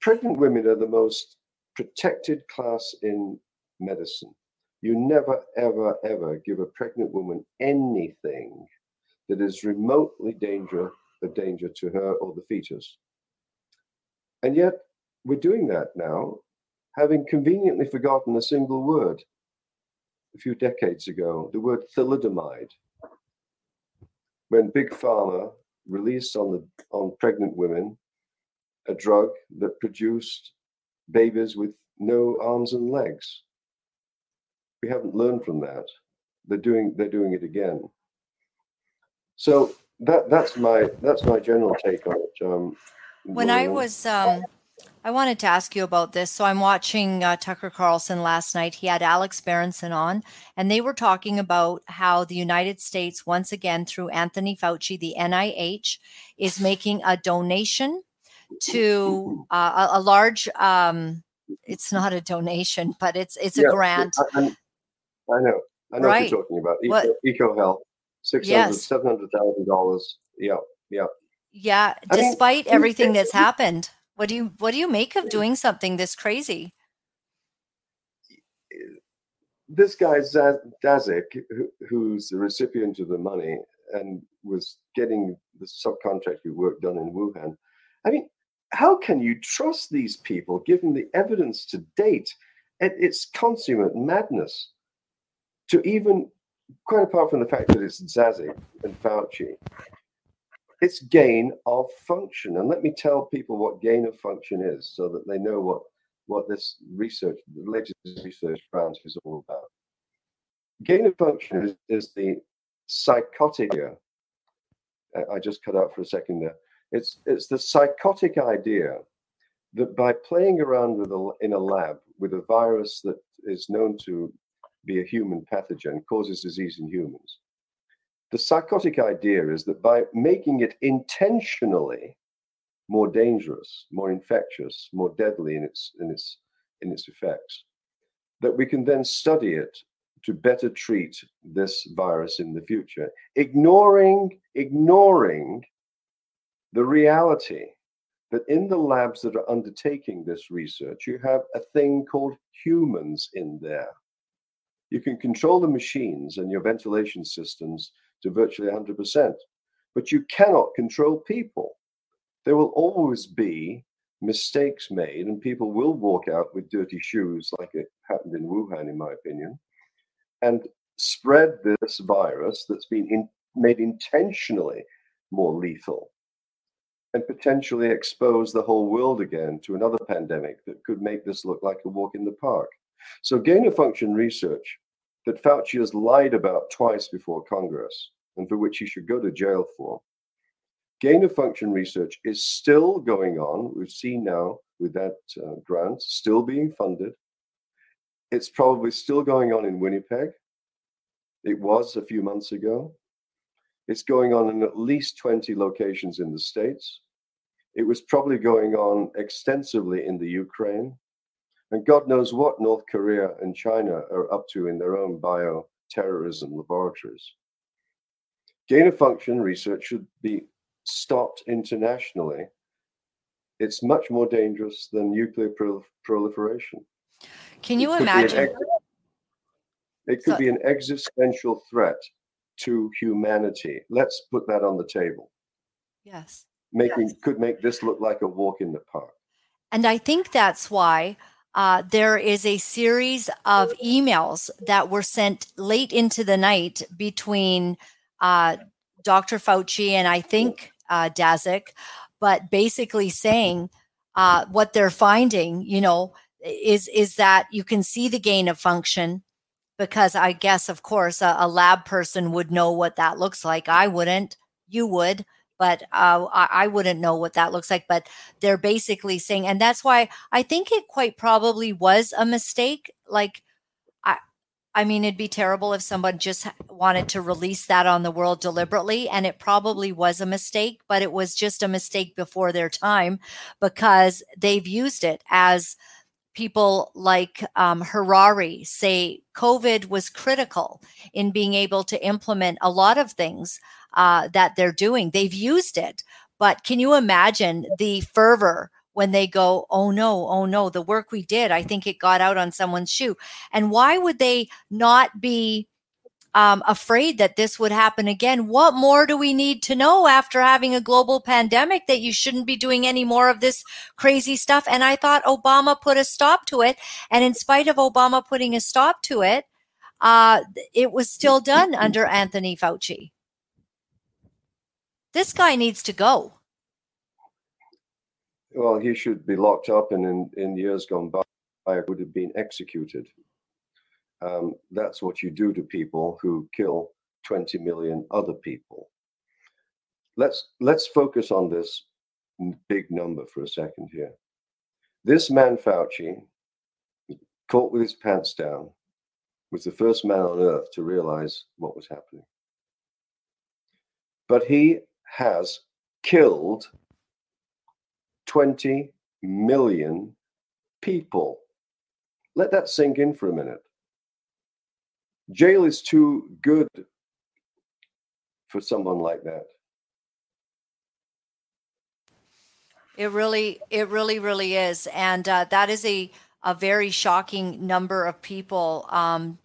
Pregnant 0.00 0.38
women 0.38 0.66
are 0.66 0.76
the 0.76 0.86
most 0.86 1.36
protected 1.74 2.40
class 2.48 2.94
in 3.02 3.38
medicine. 3.80 4.34
You 4.82 4.96
never, 4.96 5.42
ever, 5.56 5.96
ever 6.04 6.40
give 6.44 6.60
a 6.60 6.66
pregnant 6.66 7.12
woman 7.12 7.44
anything 7.60 8.66
that 9.28 9.40
is 9.40 9.64
remotely 9.64 10.32
danger, 10.32 10.92
a 11.22 11.28
danger 11.28 11.68
to 11.68 11.88
her 11.90 12.14
or 12.14 12.34
the 12.34 12.42
fetus. 12.48 12.96
And 14.42 14.56
yet, 14.56 14.74
we're 15.24 15.36
doing 15.36 15.68
that 15.68 15.88
now, 15.96 16.36
having 16.96 17.26
conveniently 17.28 17.84
forgotten 17.84 18.36
a 18.36 18.42
single 18.42 18.82
word 18.82 19.22
a 20.34 20.38
few 20.38 20.54
decades 20.54 21.08
ago 21.08 21.50
the 21.52 21.60
word 21.60 21.80
thalidomide. 21.96 22.70
When 24.48 24.70
Big 24.70 24.90
Pharma 24.90 25.52
released 25.88 26.36
on, 26.36 26.52
the, 26.52 26.86
on 26.90 27.12
pregnant 27.20 27.56
women 27.56 27.96
a 28.88 28.94
drug 28.94 29.28
that 29.58 29.78
produced 29.80 30.52
babies 31.10 31.56
with 31.56 31.70
no 31.98 32.36
arms 32.40 32.72
and 32.72 32.90
legs. 32.90 33.42
We 34.82 34.88
haven't 34.88 35.14
learned 35.14 35.44
from 35.44 35.60
that. 35.60 35.84
They're 36.46 36.58
doing 36.58 36.94
they're 36.96 37.08
doing 37.08 37.34
it 37.34 37.42
again. 37.42 37.82
So 39.36 39.74
that 40.00 40.30
that's 40.30 40.56
my 40.56 40.88
that's 41.02 41.24
my 41.24 41.38
general 41.38 41.76
take 41.84 42.06
on 42.06 42.16
it. 42.16 42.44
Um, 42.44 42.76
when 43.24 43.50
I 43.50 43.68
was 43.68 44.06
um, 44.06 44.42
I 45.04 45.10
wanted 45.10 45.38
to 45.40 45.46
ask 45.46 45.74
you 45.74 45.84
about 45.84 46.12
this. 46.12 46.30
So 46.30 46.44
I'm 46.44 46.60
watching 46.60 47.24
uh, 47.24 47.36
Tucker 47.36 47.70
Carlson 47.70 48.22
last 48.22 48.54
night. 48.54 48.74
He 48.74 48.86
had 48.86 49.02
Alex 49.02 49.40
Berenson 49.40 49.92
on, 49.92 50.22
and 50.56 50.70
they 50.70 50.80
were 50.80 50.94
talking 50.94 51.38
about 51.38 51.82
how 51.86 52.24
the 52.24 52.34
United 52.34 52.80
States, 52.80 53.26
once 53.26 53.52
again 53.52 53.86
through 53.86 54.08
Anthony 54.10 54.56
Fauci, 54.56 54.98
the 54.98 55.14
NIH, 55.18 55.98
is 56.38 56.60
making 56.60 57.00
a 57.04 57.16
donation 57.16 58.02
to 58.62 59.46
uh, 59.50 59.88
a, 59.92 59.98
a, 59.98 60.00
large. 60.00 60.48
Um, 60.56 61.22
it's 61.64 61.92
not 61.92 62.12
a 62.12 62.20
donation, 62.20 62.94
but 63.00 63.16
it's 63.16 63.36
it's 63.36 63.58
a 63.58 63.64
grant. 63.64 64.14
I, 64.34 64.38
I, 64.38 64.40
know. 64.42 65.60
I 65.92 65.98
know 65.98 66.08
right. 66.08 66.22
what 66.22 66.30
you're 66.30 66.42
talking 66.42 66.58
about. 66.58 66.76
Eco, 66.84 67.14
Eco 67.24 67.56
Health, 67.56 67.82
six 68.22 68.48
hundred, 68.48 68.58
yes. 68.58 68.82
seven 68.84 69.06
hundred 69.06 69.30
thousand 69.32 69.66
dollars. 69.66 70.18
Yeah, 70.38 70.56
yeah. 70.90 71.06
Yeah, 71.52 71.94
despite 72.12 72.66
mean, 72.66 72.74
everything 72.74 73.12
that's 73.12 73.32
happened. 73.32 73.90
What 74.14 74.28
do 74.28 74.34
you 74.34 74.52
what 74.58 74.72
do 74.72 74.76
you 74.76 74.88
make 74.88 75.16
of 75.16 75.28
doing 75.28 75.56
something 75.56 75.96
this 75.96 76.14
crazy? 76.14 76.72
This 79.68 79.94
guy 79.94 80.18
Daszak, 80.84 81.22
who's 81.88 82.28
the 82.28 82.36
recipient 82.36 82.98
of 82.98 83.08
the 83.08 83.18
money 83.18 83.58
and 83.92 84.22
was 84.44 84.76
getting 84.94 85.36
the 85.58 85.66
subcontractor 85.66 86.52
work 86.52 86.80
done 86.80 86.98
in 86.98 87.12
Wuhan. 87.12 87.56
I 88.04 88.10
mean, 88.10 88.28
how 88.72 88.96
can 88.96 89.20
you 89.20 89.38
trust 89.40 89.90
these 89.90 90.16
people 90.16 90.60
given 90.60 90.92
the 90.92 91.08
evidence 91.14 91.64
to 91.66 91.78
date? 91.96 92.34
It's 92.80 93.26
consummate 93.34 93.94
madness. 93.94 94.70
To 95.68 95.86
even, 95.86 96.30
quite 96.86 97.02
apart 97.02 97.30
from 97.30 97.40
the 97.40 97.46
fact 97.46 97.68
that 97.68 97.82
it's 97.82 98.00
Zazi 98.02 98.48
and 98.82 99.02
Fauci, 99.02 99.54
it's 100.80 101.00
gain 101.00 101.52
of 101.66 101.86
function. 102.06 102.56
And 102.56 102.68
let 102.68 102.82
me 102.82 102.92
tell 102.96 103.26
people 103.26 103.56
what 103.56 103.82
gain 103.82 104.06
of 104.06 104.18
function 104.18 104.62
is 104.62 104.90
so 104.94 105.08
that 105.10 105.26
they 105.28 105.38
know 105.38 105.60
what, 105.60 105.82
what 106.26 106.48
this 106.48 106.76
research, 106.94 107.38
the 107.54 107.70
latest 107.70 107.94
research 108.24 108.60
grant 108.72 108.98
is 109.04 109.16
all 109.24 109.44
about. 109.46 109.64
Gain 110.84 111.06
of 111.06 111.16
function 111.18 111.64
is, 111.68 111.74
is 111.88 112.12
the 112.14 112.36
psychotic. 112.86 113.70
Uh, 113.74 115.20
I 115.32 115.38
just 115.38 115.62
cut 115.62 115.76
out 115.76 115.94
for 115.94 116.00
a 116.00 116.06
second 116.06 116.40
there. 116.40 116.56
It's, 116.92 117.18
it's 117.26 117.46
the 117.46 117.58
psychotic 117.58 118.38
idea 118.38 118.98
that 119.74 119.96
by 119.96 120.12
playing 120.12 120.60
around 120.60 120.96
with 120.96 121.10
a, 121.12 121.30
in 121.40 121.52
a 121.52 121.58
lab 121.58 121.98
with 122.18 122.34
a 122.34 122.44
virus 122.48 123.00
that 123.04 123.16
is 123.44 123.70
known 123.70 123.96
to 124.04 124.32
be 124.84 125.00
a 125.00 125.04
human 125.04 125.46
pathogen, 125.52 126.04
causes 126.08 126.40
disease 126.40 126.78
in 126.80 126.88
humans, 126.88 127.38
the 128.30 128.38
psychotic 128.38 128.98
idea 128.98 129.52
is 129.52 129.64
that 129.64 129.82
by 129.82 130.04
making 130.14 130.60
it 130.60 130.76
intentionally 130.82 132.16
more 132.88 133.08
dangerous, 133.08 133.86
more 133.92 134.10
infectious, 134.10 134.88
more 134.92 135.14
deadly 135.16 135.56
in 135.56 135.64
its 135.64 135.92
in 136.00 136.10
its 136.10 136.38
in 136.82 136.92
its 136.92 137.08
effects, 137.08 137.64
that 138.40 138.56
we 138.56 138.66
can 138.66 138.84
then 138.84 139.04
study 139.04 139.54
it 139.54 139.76
to 140.24 140.34
better 140.34 140.68
treat 140.68 141.16
this 141.42 141.86
virus 141.94 142.40
in 142.40 142.52
the 142.52 142.62
future, 142.62 143.10
ignoring 143.36 144.38
ignoring 144.54 145.64
the 146.72 146.84
reality 146.84 147.66
that 148.30 148.42
in 148.48 148.68
the 148.68 148.76
labs 148.76 149.22
that 149.22 149.36
are 149.36 149.50
undertaking 149.50 150.24
this 150.24 150.50
research, 150.50 151.06
you 151.06 151.18
have 151.22 151.42
a 151.54 151.60
thing 151.72 152.04
called 152.10 152.34
humans 152.64 153.28
in 153.34 153.58
there. 153.60 153.90
You 154.90 155.00
can 155.00 155.16
control 155.16 155.60
the 155.60 155.68
machines 155.68 156.38
and 156.38 156.50
your 156.50 156.60
ventilation 156.60 157.24
systems 157.24 157.92
to 158.22 158.30
virtually 158.30 158.70
100%. 158.70 159.34
But 159.94 160.12
you 160.12 160.24
cannot 160.30 160.74
control 160.76 161.18
people. 161.18 161.72
There 162.44 162.56
will 162.56 162.72
always 162.76 163.26
be 163.26 163.84
mistakes 164.22 164.88
made, 164.90 165.26
and 165.26 165.40
people 165.40 165.72
will 165.72 165.94
walk 165.94 166.28
out 166.28 166.54
with 166.54 166.70
dirty 166.70 167.00
shoes, 167.00 167.50
like 167.58 167.70
it 167.74 167.86
happened 168.08 168.34
in 168.34 168.46
Wuhan, 168.46 168.88
in 168.88 168.96
my 168.96 169.12
opinion, 169.12 169.58
and 170.42 170.66
spread 170.96 171.58
this 171.64 171.98
virus 171.98 172.66
that's 172.68 172.86
been 172.86 173.08
in, 173.08 173.28
made 173.56 173.78
intentionally 173.78 174.84
more 175.30 175.54
lethal 175.54 176.10
and 177.14 177.26
potentially 177.26 177.88
expose 177.88 178.52
the 178.52 178.62
whole 178.62 178.86
world 178.86 179.20
again 179.20 179.60
to 179.64 179.74
another 179.74 179.98
pandemic 180.08 180.64
that 180.64 180.82
could 180.84 181.02
make 181.02 181.24
this 181.24 181.44
look 181.44 181.60
like 181.62 181.78
a 181.84 181.88
walk 181.88 182.14
in 182.14 182.24
the 182.24 182.32
park. 182.32 182.70
So, 183.22 183.38
gain 183.38 183.66
of 183.66 183.74
function 183.74 184.14
research 184.14 184.78
that 185.26 185.42
Fauci 185.42 185.78
has 185.80 185.94
lied 185.94 186.34
about 186.34 186.70
twice 186.70 187.08
before 187.08 187.44
Congress 187.44 188.10
and 188.36 188.48
for 188.48 188.56
which 188.56 188.78
he 188.78 188.86
should 188.86 189.06
go 189.06 189.20
to 189.20 189.30
jail 189.30 189.66
for. 189.76 190.00
Gain 191.00 191.24
of 191.24 191.34
function 191.34 191.72
research 191.72 192.18
is 192.24 192.44
still 192.44 192.98
going 192.98 193.38
on. 193.38 193.72
We've 193.74 193.90
seen 193.90 194.22
now 194.24 194.58
with 194.78 194.92
that 194.94 195.16
uh, 195.42 195.54
grant 195.64 196.02
still 196.02 196.42
being 196.42 196.72
funded. 196.72 197.12
It's 198.30 198.50
probably 198.50 198.90
still 198.90 199.22
going 199.22 199.52
on 199.52 199.64
in 199.64 199.80
Winnipeg. 199.80 200.30
It 201.42 201.58
was 201.58 201.96
a 201.96 202.04
few 202.04 202.22
months 202.22 202.52
ago. 202.52 202.94
It's 203.90 204.04
going 204.04 204.32
on 204.32 204.48
in 204.50 204.62
at 204.62 204.78
least 204.78 205.18
20 205.18 205.56
locations 205.56 206.20
in 206.20 206.32
the 206.32 206.38
States. 206.38 207.00
It 207.74 207.82
was 207.82 208.02
probably 208.02 208.38
going 208.38 208.76
on 208.76 209.10
extensively 209.16 210.06
in 210.06 210.16
the 210.16 210.28
Ukraine. 210.28 210.96
And 211.72 211.84
God 211.84 212.06
knows 212.06 212.32
what 212.32 212.60
North 212.60 212.84
Korea 212.88 213.32
and 213.42 213.52
China 213.52 213.94
are 214.12 214.32
up 214.32 214.46
to 214.52 214.68
in 214.68 214.78
their 214.78 214.96
own 214.96 215.20
bioterrorism 215.20 216.56
laboratories. 216.56 217.32
Gain 218.68 218.86
of 218.86 218.96
function 218.96 219.40
research 219.40 219.86
should 219.86 220.06
be 220.22 220.42
stopped 220.84 221.42
internationally. 221.48 222.44
It's 223.58 223.82
much 223.82 224.08
more 224.08 224.28
dangerous 224.28 224.88
than 224.92 225.10
nuclear 225.10 225.50
proliferation. 226.04 226.86
Can 227.60 227.80
you 227.80 227.92
it 227.94 228.02
imagine? 228.02 228.38
Ex- 228.38 228.52
it 230.06 230.24
could 230.24 230.34
so- 230.34 230.38
be 230.38 230.48
an 230.48 230.58
existential 230.62 231.64
threat 231.68 231.98
to 232.64 232.90
humanity. 233.00 233.80
Let's 233.90 234.22
put 234.30 234.46
that 234.48 234.62
on 234.62 234.76
the 234.76 234.86
table. 234.86 235.30
Yes. 236.04 236.46
Making 236.72 237.08
yes. 237.08 237.14
could 237.22 237.38
make 237.38 237.60
this 237.60 237.82
look 237.82 238.00
like 238.00 238.22
a 238.22 238.26
walk 238.26 238.60
in 238.60 238.72
the 238.72 238.80
park. 238.80 239.10
And 239.72 239.86
I 239.86 239.98
think 239.98 240.32
that's 240.32 240.70
why 240.70 241.16
uh, 241.54 241.82
there 241.90 242.16
is 242.16 242.46
a 242.46 242.58
series 242.58 243.28
of 243.44 243.72
emails 243.84 244.50
that 244.66 244.88
were 244.88 245.02
sent 245.02 245.46
late 245.56 245.92
into 245.92 246.24
the 246.24 246.36
night 246.36 246.82
between 246.96 247.76
uh, 248.20 248.56
Dr. 249.02 249.38
Fauci 249.38 249.90
and 249.90 250.06
I 250.06 250.20
think 250.20 250.72
uh, 250.88 251.10
Daszak, 251.10 251.68
but 252.20 252.50
basically 252.50 253.08
saying 253.08 253.70
uh, 254.14 254.44
what 254.50 254.72
they're 254.72 254.90
finding, 254.90 255.62
you 255.62 255.80
know, 255.80 256.12
is 256.44 256.88
is 256.88 257.16
that 257.16 257.46
you 257.52 257.64
can 257.64 257.82
see 257.82 258.08
the 258.08 258.18
gain 258.18 258.48
of 258.48 258.58
function 258.58 259.22
because 259.80 260.14
I 260.14 260.32
guess, 260.32 260.68
of 260.68 260.82
course, 260.82 261.22
a, 261.22 261.34
a 261.38 261.48
lab 261.48 261.86
person 261.86 262.32
would 262.32 262.50
know 262.50 262.70
what 262.70 262.96
that 262.96 263.18
looks 263.18 263.46
like. 263.46 263.66
I 263.66 263.88
wouldn't. 263.88 264.36
You 264.68 264.86
would 264.86 265.24
but 265.58 265.82
uh, 265.92 266.26
I, 266.32 266.48
I, 266.50 266.66
wouldn't 266.68 267.00
know 267.00 267.16
what 267.16 267.34
that 267.34 267.52
looks 267.52 267.70
like. 267.70 267.84
But 267.86 268.08
they're 268.40 268.56
basically 268.56 269.18
saying, 269.18 269.46
and 269.46 269.60
that's 269.60 269.84
why 269.84 270.08
I 270.32 270.42
think 270.42 270.72
it 270.72 270.88
quite 270.88 271.18
probably 271.18 271.70
was 271.70 272.14
a 272.16 272.24
mistake. 272.24 272.90
Like, 273.06 273.42
I, 274.02 274.16
I 274.74 274.84
mean, 274.84 275.04
it'd 275.04 275.18
be 275.18 275.28
terrible 275.28 275.74
if 275.74 275.82
someone 275.82 276.18
just 276.18 276.46
wanted 276.70 277.10
to 277.10 277.20
release 277.20 277.66
that 277.66 277.84
on 277.84 278.02
the 278.02 278.10
world 278.10 278.40
deliberately, 278.40 279.06
and 279.06 279.26
it 279.26 279.38
probably 279.38 279.92
was 279.92 280.22
a 280.22 280.26
mistake, 280.26 280.80
but 280.88 281.02
it 281.02 281.12
was 281.12 281.34
just 281.34 281.62
a 281.62 281.68
mistake 281.68 282.16
before 282.16 282.52
their 282.52 282.70
time 282.70 283.18
because 283.60 284.22
they've 284.38 284.66
used 284.66 285.04
it 285.04 285.22
as 285.28 285.76
people 286.40 286.90
like 286.94 287.44
um, 287.54 287.82
Harari 287.82 288.64
say 288.64 289.20
COVID 289.36 289.90
was 289.90 290.08
critical 290.08 290.80
in 291.12 291.32
being 291.32 291.52
able 291.52 291.84
to 291.84 292.02
implement 292.02 292.56
a 292.62 292.70
lot 292.70 292.96
of 292.96 293.12
things 293.12 293.60
uh, 293.92 294.28
that 294.28 294.56
they're 294.56 294.72
doing. 294.72 295.10
They've 295.10 295.34
used 295.34 295.76
it, 295.76 296.02
but 296.38 296.64
can 296.64 296.80
you 296.80 296.94
imagine 296.94 297.66
the 297.76 298.00
fervor 298.00 298.70
when 298.94 299.10
they 299.10 299.26
go, 299.26 299.66
oh 299.68 299.90
no, 299.90 300.26
oh 300.28 300.46
no, 300.46 300.70
the 300.70 300.80
work 300.80 301.12
we 301.12 301.24
did, 301.24 301.50
I 301.50 301.62
think 301.62 301.86
it 301.86 301.98
got 301.98 302.22
out 302.22 302.38
on 302.38 302.52
someone's 302.52 302.90
shoe. 302.90 303.18
And 303.52 303.70
why 303.70 303.98
would 303.98 304.18
they 304.18 304.48
not 304.70 305.20
be 305.20 305.68
um, 306.34 306.62
afraid 306.66 307.18
that 307.18 307.36
this 307.36 307.58
would 307.58 307.72
happen 307.72 308.08
again? 308.08 308.46
What 308.46 308.74
more 308.74 309.06
do 309.06 309.16
we 309.16 309.34
need 309.34 309.62
to 309.64 309.74
know 309.74 310.06
after 310.06 310.40
having 310.40 310.74
a 310.74 310.80
global 310.80 311.20
pandemic 311.20 311.86
that 311.86 312.00
you 312.00 312.12
shouldn't 312.12 312.46
be 312.46 312.56
doing 312.56 312.86
any 312.86 313.04
more 313.04 313.28
of 313.28 313.40
this 313.40 313.64
crazy 313.96 314.36
stuff? 314.36 314.66
And 314.70 314.84
I 314.84 314.96
thought 314.96 315.24
Obama 315.24 315.80
put 315.80 315.96
a 315.96 316.04
stop 316.04 316.46
to 316.46 316.62
it. 316.62 316.78
And 317.10 317.24
in 317.24 317.34
spite 317.34 317.68
of 317.68 317.76
Obama 317.76 318.24
putting 318.26 318.54
a 318.54 318.60
stop 318.60 319.02
to 319.02 319.22
it, 319.22 319.44
uh, 320.00 320.40
it 320.72 320.92
was 320.92 321.10
still 321.10 321.40
done 321.40 321.74
under 321.74 322.06
Anthony 322.06 322.56
Fauci. 322.56 323.10
This 325.12 325.32
guy 325.32 325.56
needs 325.56 325.82
to 325.84 325.92
go. 325.92 326.34
Well, 328.52 328.78
he 328.78 328.94
should 328.94 329.26
be 329.26 329.36
locked 329.36 329.68
up, 329.68 329.92
and 329.92 330.04
in, 330.04 330.30
in 330.36 330.56
years 330.56 330.86
gone 330.86 331.08
by, 331.08 331.22
would 331.66 332.00
have 332.00 332.12
been 332.12 332.32
executed. 332.34 333.06
Um, 334.22 334.54
that's 334.70 335.02
what 335.02 335.22
you 335.22 335.30
do 335.30 335.52
to 335.52 335.62
people 335.62 336.18
who 336.20 336.48
kill 336.52 336.90
20 337.24 337.58
million 337.58 338.06
other 338.10 338.34
people. 338.34 338.90
Let's 340.16 340.48
let's 340.60 340.86
focus 340.86 341.30
on 341.30 341.48
this 341.48 341.84
big 342.68 342.90
number 342.90 343.24
for 343.26 343.42
a 343.42 343.48
second 343.48 343.88
here. 343.92 344.12
This 345.04 345.30
man 345.30 345.56
Fauci, 345.56 346.20
caught 347.48 347.72
with 347.72 347.82
his 347.82 347.94
pants 347.94 348.34
down, 348.34 348.70
was 349.50 349.64
the 349.64 349.70
first 349.70 350.04
man 350.04 350.20
on 350.20 350.40
earth 350.40 350.70
to 350.72 350.82
realize 350.82 351.44
what 351.56 351.74
was 351.74 351.86
happening. 351.88 352.24
But 354.28 354.44
he 354.44 354.80
has 355.04 355.60
killed 356.02 356.68
20 358.26 358.92
million 359.22 360.14
people. 360.82 361.38
Let 362.36 362.52
that 362.52 362.68
sink 362.68 362.98
in 362.98 363.14
for 363.14 363.28
a 363.28 363.34
minute. 363.34 363.62
Jail 365.32 365.64
is 365.64 365.82
too 365.82 366.28
good 366.42 366.68
for 368.48 368.60
someone 368.60 368.98
like 368.98 369.22
that. 369.24 369.44
It 372.96 373.10
really, 373.10 373.60
it 373.70 373.88
really, 373.88 374.18
really 374.18 374.56
is, 374.56 374.86
and 374.92 375.26
uh, 375.28 375.46
that 375.50 375.70
is 375.70 375.84
a 375.84 376.10
a 376.42 376.54
very 376.54 376.90
shocking 376.90 377.66
number 377.66 378.04
of 378.04 378.20
people. 378.20 378.86
Um, 378.90 379.38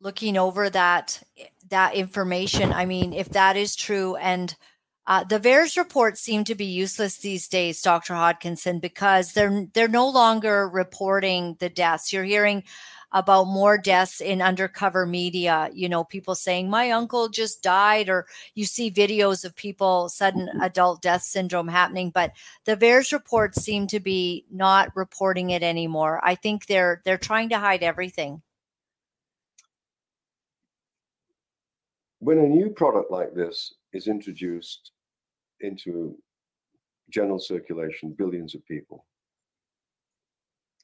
looking 0.00 0.36
over 0.36 0.70
that 0.70 1.22
that 1.68 1.94
information, 1.94 2.72
I 2.72 2.86
mean, 2.86 3.12
if 3.12 3.30
that 3.30 3.56
is 3.56 3.74
true, 3.74 4.14
and 4.16 4.54
uh, 5.08 5.24
the 5.24 5.38
VAERS 5.38 5.76
reports 5.76 6.20
seem 6.20 6.44
to 6.44 6.54
be 6.54 6.64
useless 6.64 7.18
these 7.18 7.48
days, 7.48 7.80
Dr. 7.80 8.14
Hodkinson, 8.14 8.80
because 8.80 9.32
they're 9.32 9.66
they're 9.72 9.88
no 9.88 10.08
longer 10.08 10.68
reporting 10.68 11.56
the 11.58 11.68
deaths. 11.68 12.12
You're 12.12 12.24
hearing 12.24 12.62
about 13.12 13.44
more 13.44 13.78
deaths 13.78 14.20
in 14.20 14.42
undercover 14.42 15.06
media. 15.06 15.70
You 15.72 15.88
know, 15.88 16.04
people 16.04 16.34
saying 16.34 16.68
my 16.68 16.90
uncle 16.90 17.28
just 17.28 17.62
died, 17.62 18.08
or 18.08 18.26
you 18.54 18.64
see 18.64 18.90
videos 18.90 19.44
of 19.44 19.54
people 19.56 20.08
sudden 20.08 20.48
mm-hmm. 20.48 20.60
adult 20.60 21.02
death 21.02 21.22
syndrome 21.22 21.68
happening. 21.68 22.10
But 22.10 22.32
the 22.64 22.76
VAERS 22.76 23.12
reports 23.12 23.62
seem 23.62 23.86
to 23.88 24.00
be 24.00 24.44
not 24.50 24.94
reporting 24.94 25.50
it 25.50 25.62
anymore. 25.62 26.20
I 26.22 26.34
think 26.34 26.66
they're 26.66 27.02
they're 27.04 27.18
trying 27.18 27.48
to 27.50 27.58
hide 27.58 27.82
everything. 27.82 28.42
When 32.18 32.38
a 32.38 32.48
new 32.48 32.70
product 32.70 33.10
like 33.10 33.34
this 33.34 33.74
is 33.92 34.08
introduced 34.08 34.92
into 35.60 36.16
general 37.10 37.38
circulation, 37.38 38.14
billions 38.16 38.54
of 38.54 38.66
people, 38.66 39.06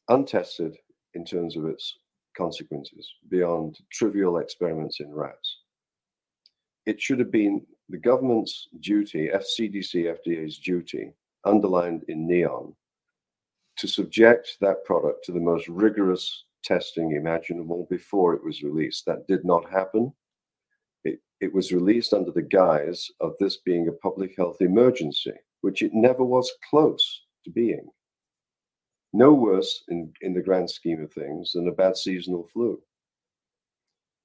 untested 0.09 0.77
in 1.15 1.25
terms 1.25 1.57
of 1.57 1.67
its 1.67 1.99
consequences 2.37 3.15
beyond 3.29 3.79
trivial 3.91 4.39
experiments 4.39 5.01
in 5.01 5.13
rats. 5.13 5.59
It 6.87 7.01
should 7.01 7.19
have 7.19 7.31
been 7.31 7.65
the 7.89 7.99
government's 7.99 8.69
duty, 8.81 9.29
FCDC, 9.33 10.17
FDA's 10.17 10.59
duty, 10.59 11.13
underlined 11.45 12.05
in 12.09 12.27
neon, 12.27 12.75
to 13.77 13.87
subject 13.87 14.57
that 14.61 14.85
product 14.85 15.25
to 15.25 15.33
the 15.33 15.41
most 15.41 15.69
rigorous 15.69 16.45
testing 16.65 17.13
imaginable 17.13 17.87
before 17.91 18.35
it 18.35 18.45
was 18.45 18.63
released. 18.63 19.07
That 19.07 19.27
did 19.27 19.45
not 19.45 19.71
happen. 19.71 20.13
It, 21.05 21.21
it 21.41 21.53
was 21.53 21.73
released 21.73 22.13
under 22.13 22.31
the 22.31 22.43
guise 22.43 23.11
of 23.21 23.35
this 23.39 23.59
being 23.59 23.89
a 23.89 23.93
public 23.93 24.37
health 24.37 24.59
emergency, 24.61 25.35
which 25.61 25.83
it 25.83 25.93
never 25.93 26.25
was 26.25 26.51
close 26.71 27.23
to 27.45 27.51
being 27.51 27.89
no 29.13 29.33
worse 29.33 29.85
in, 29.89 30.13
in 30.23 30.33
the 30.33 30.41
grand 30.41 30.71
scheme 30.71 31.03
of 31.03 31.13
things 31.13 31.53
than 31.53 31.69
a 31.69 31.73
bad 31.73 31.97
seasonal 31.97 32.49
flu. 32.53 32.81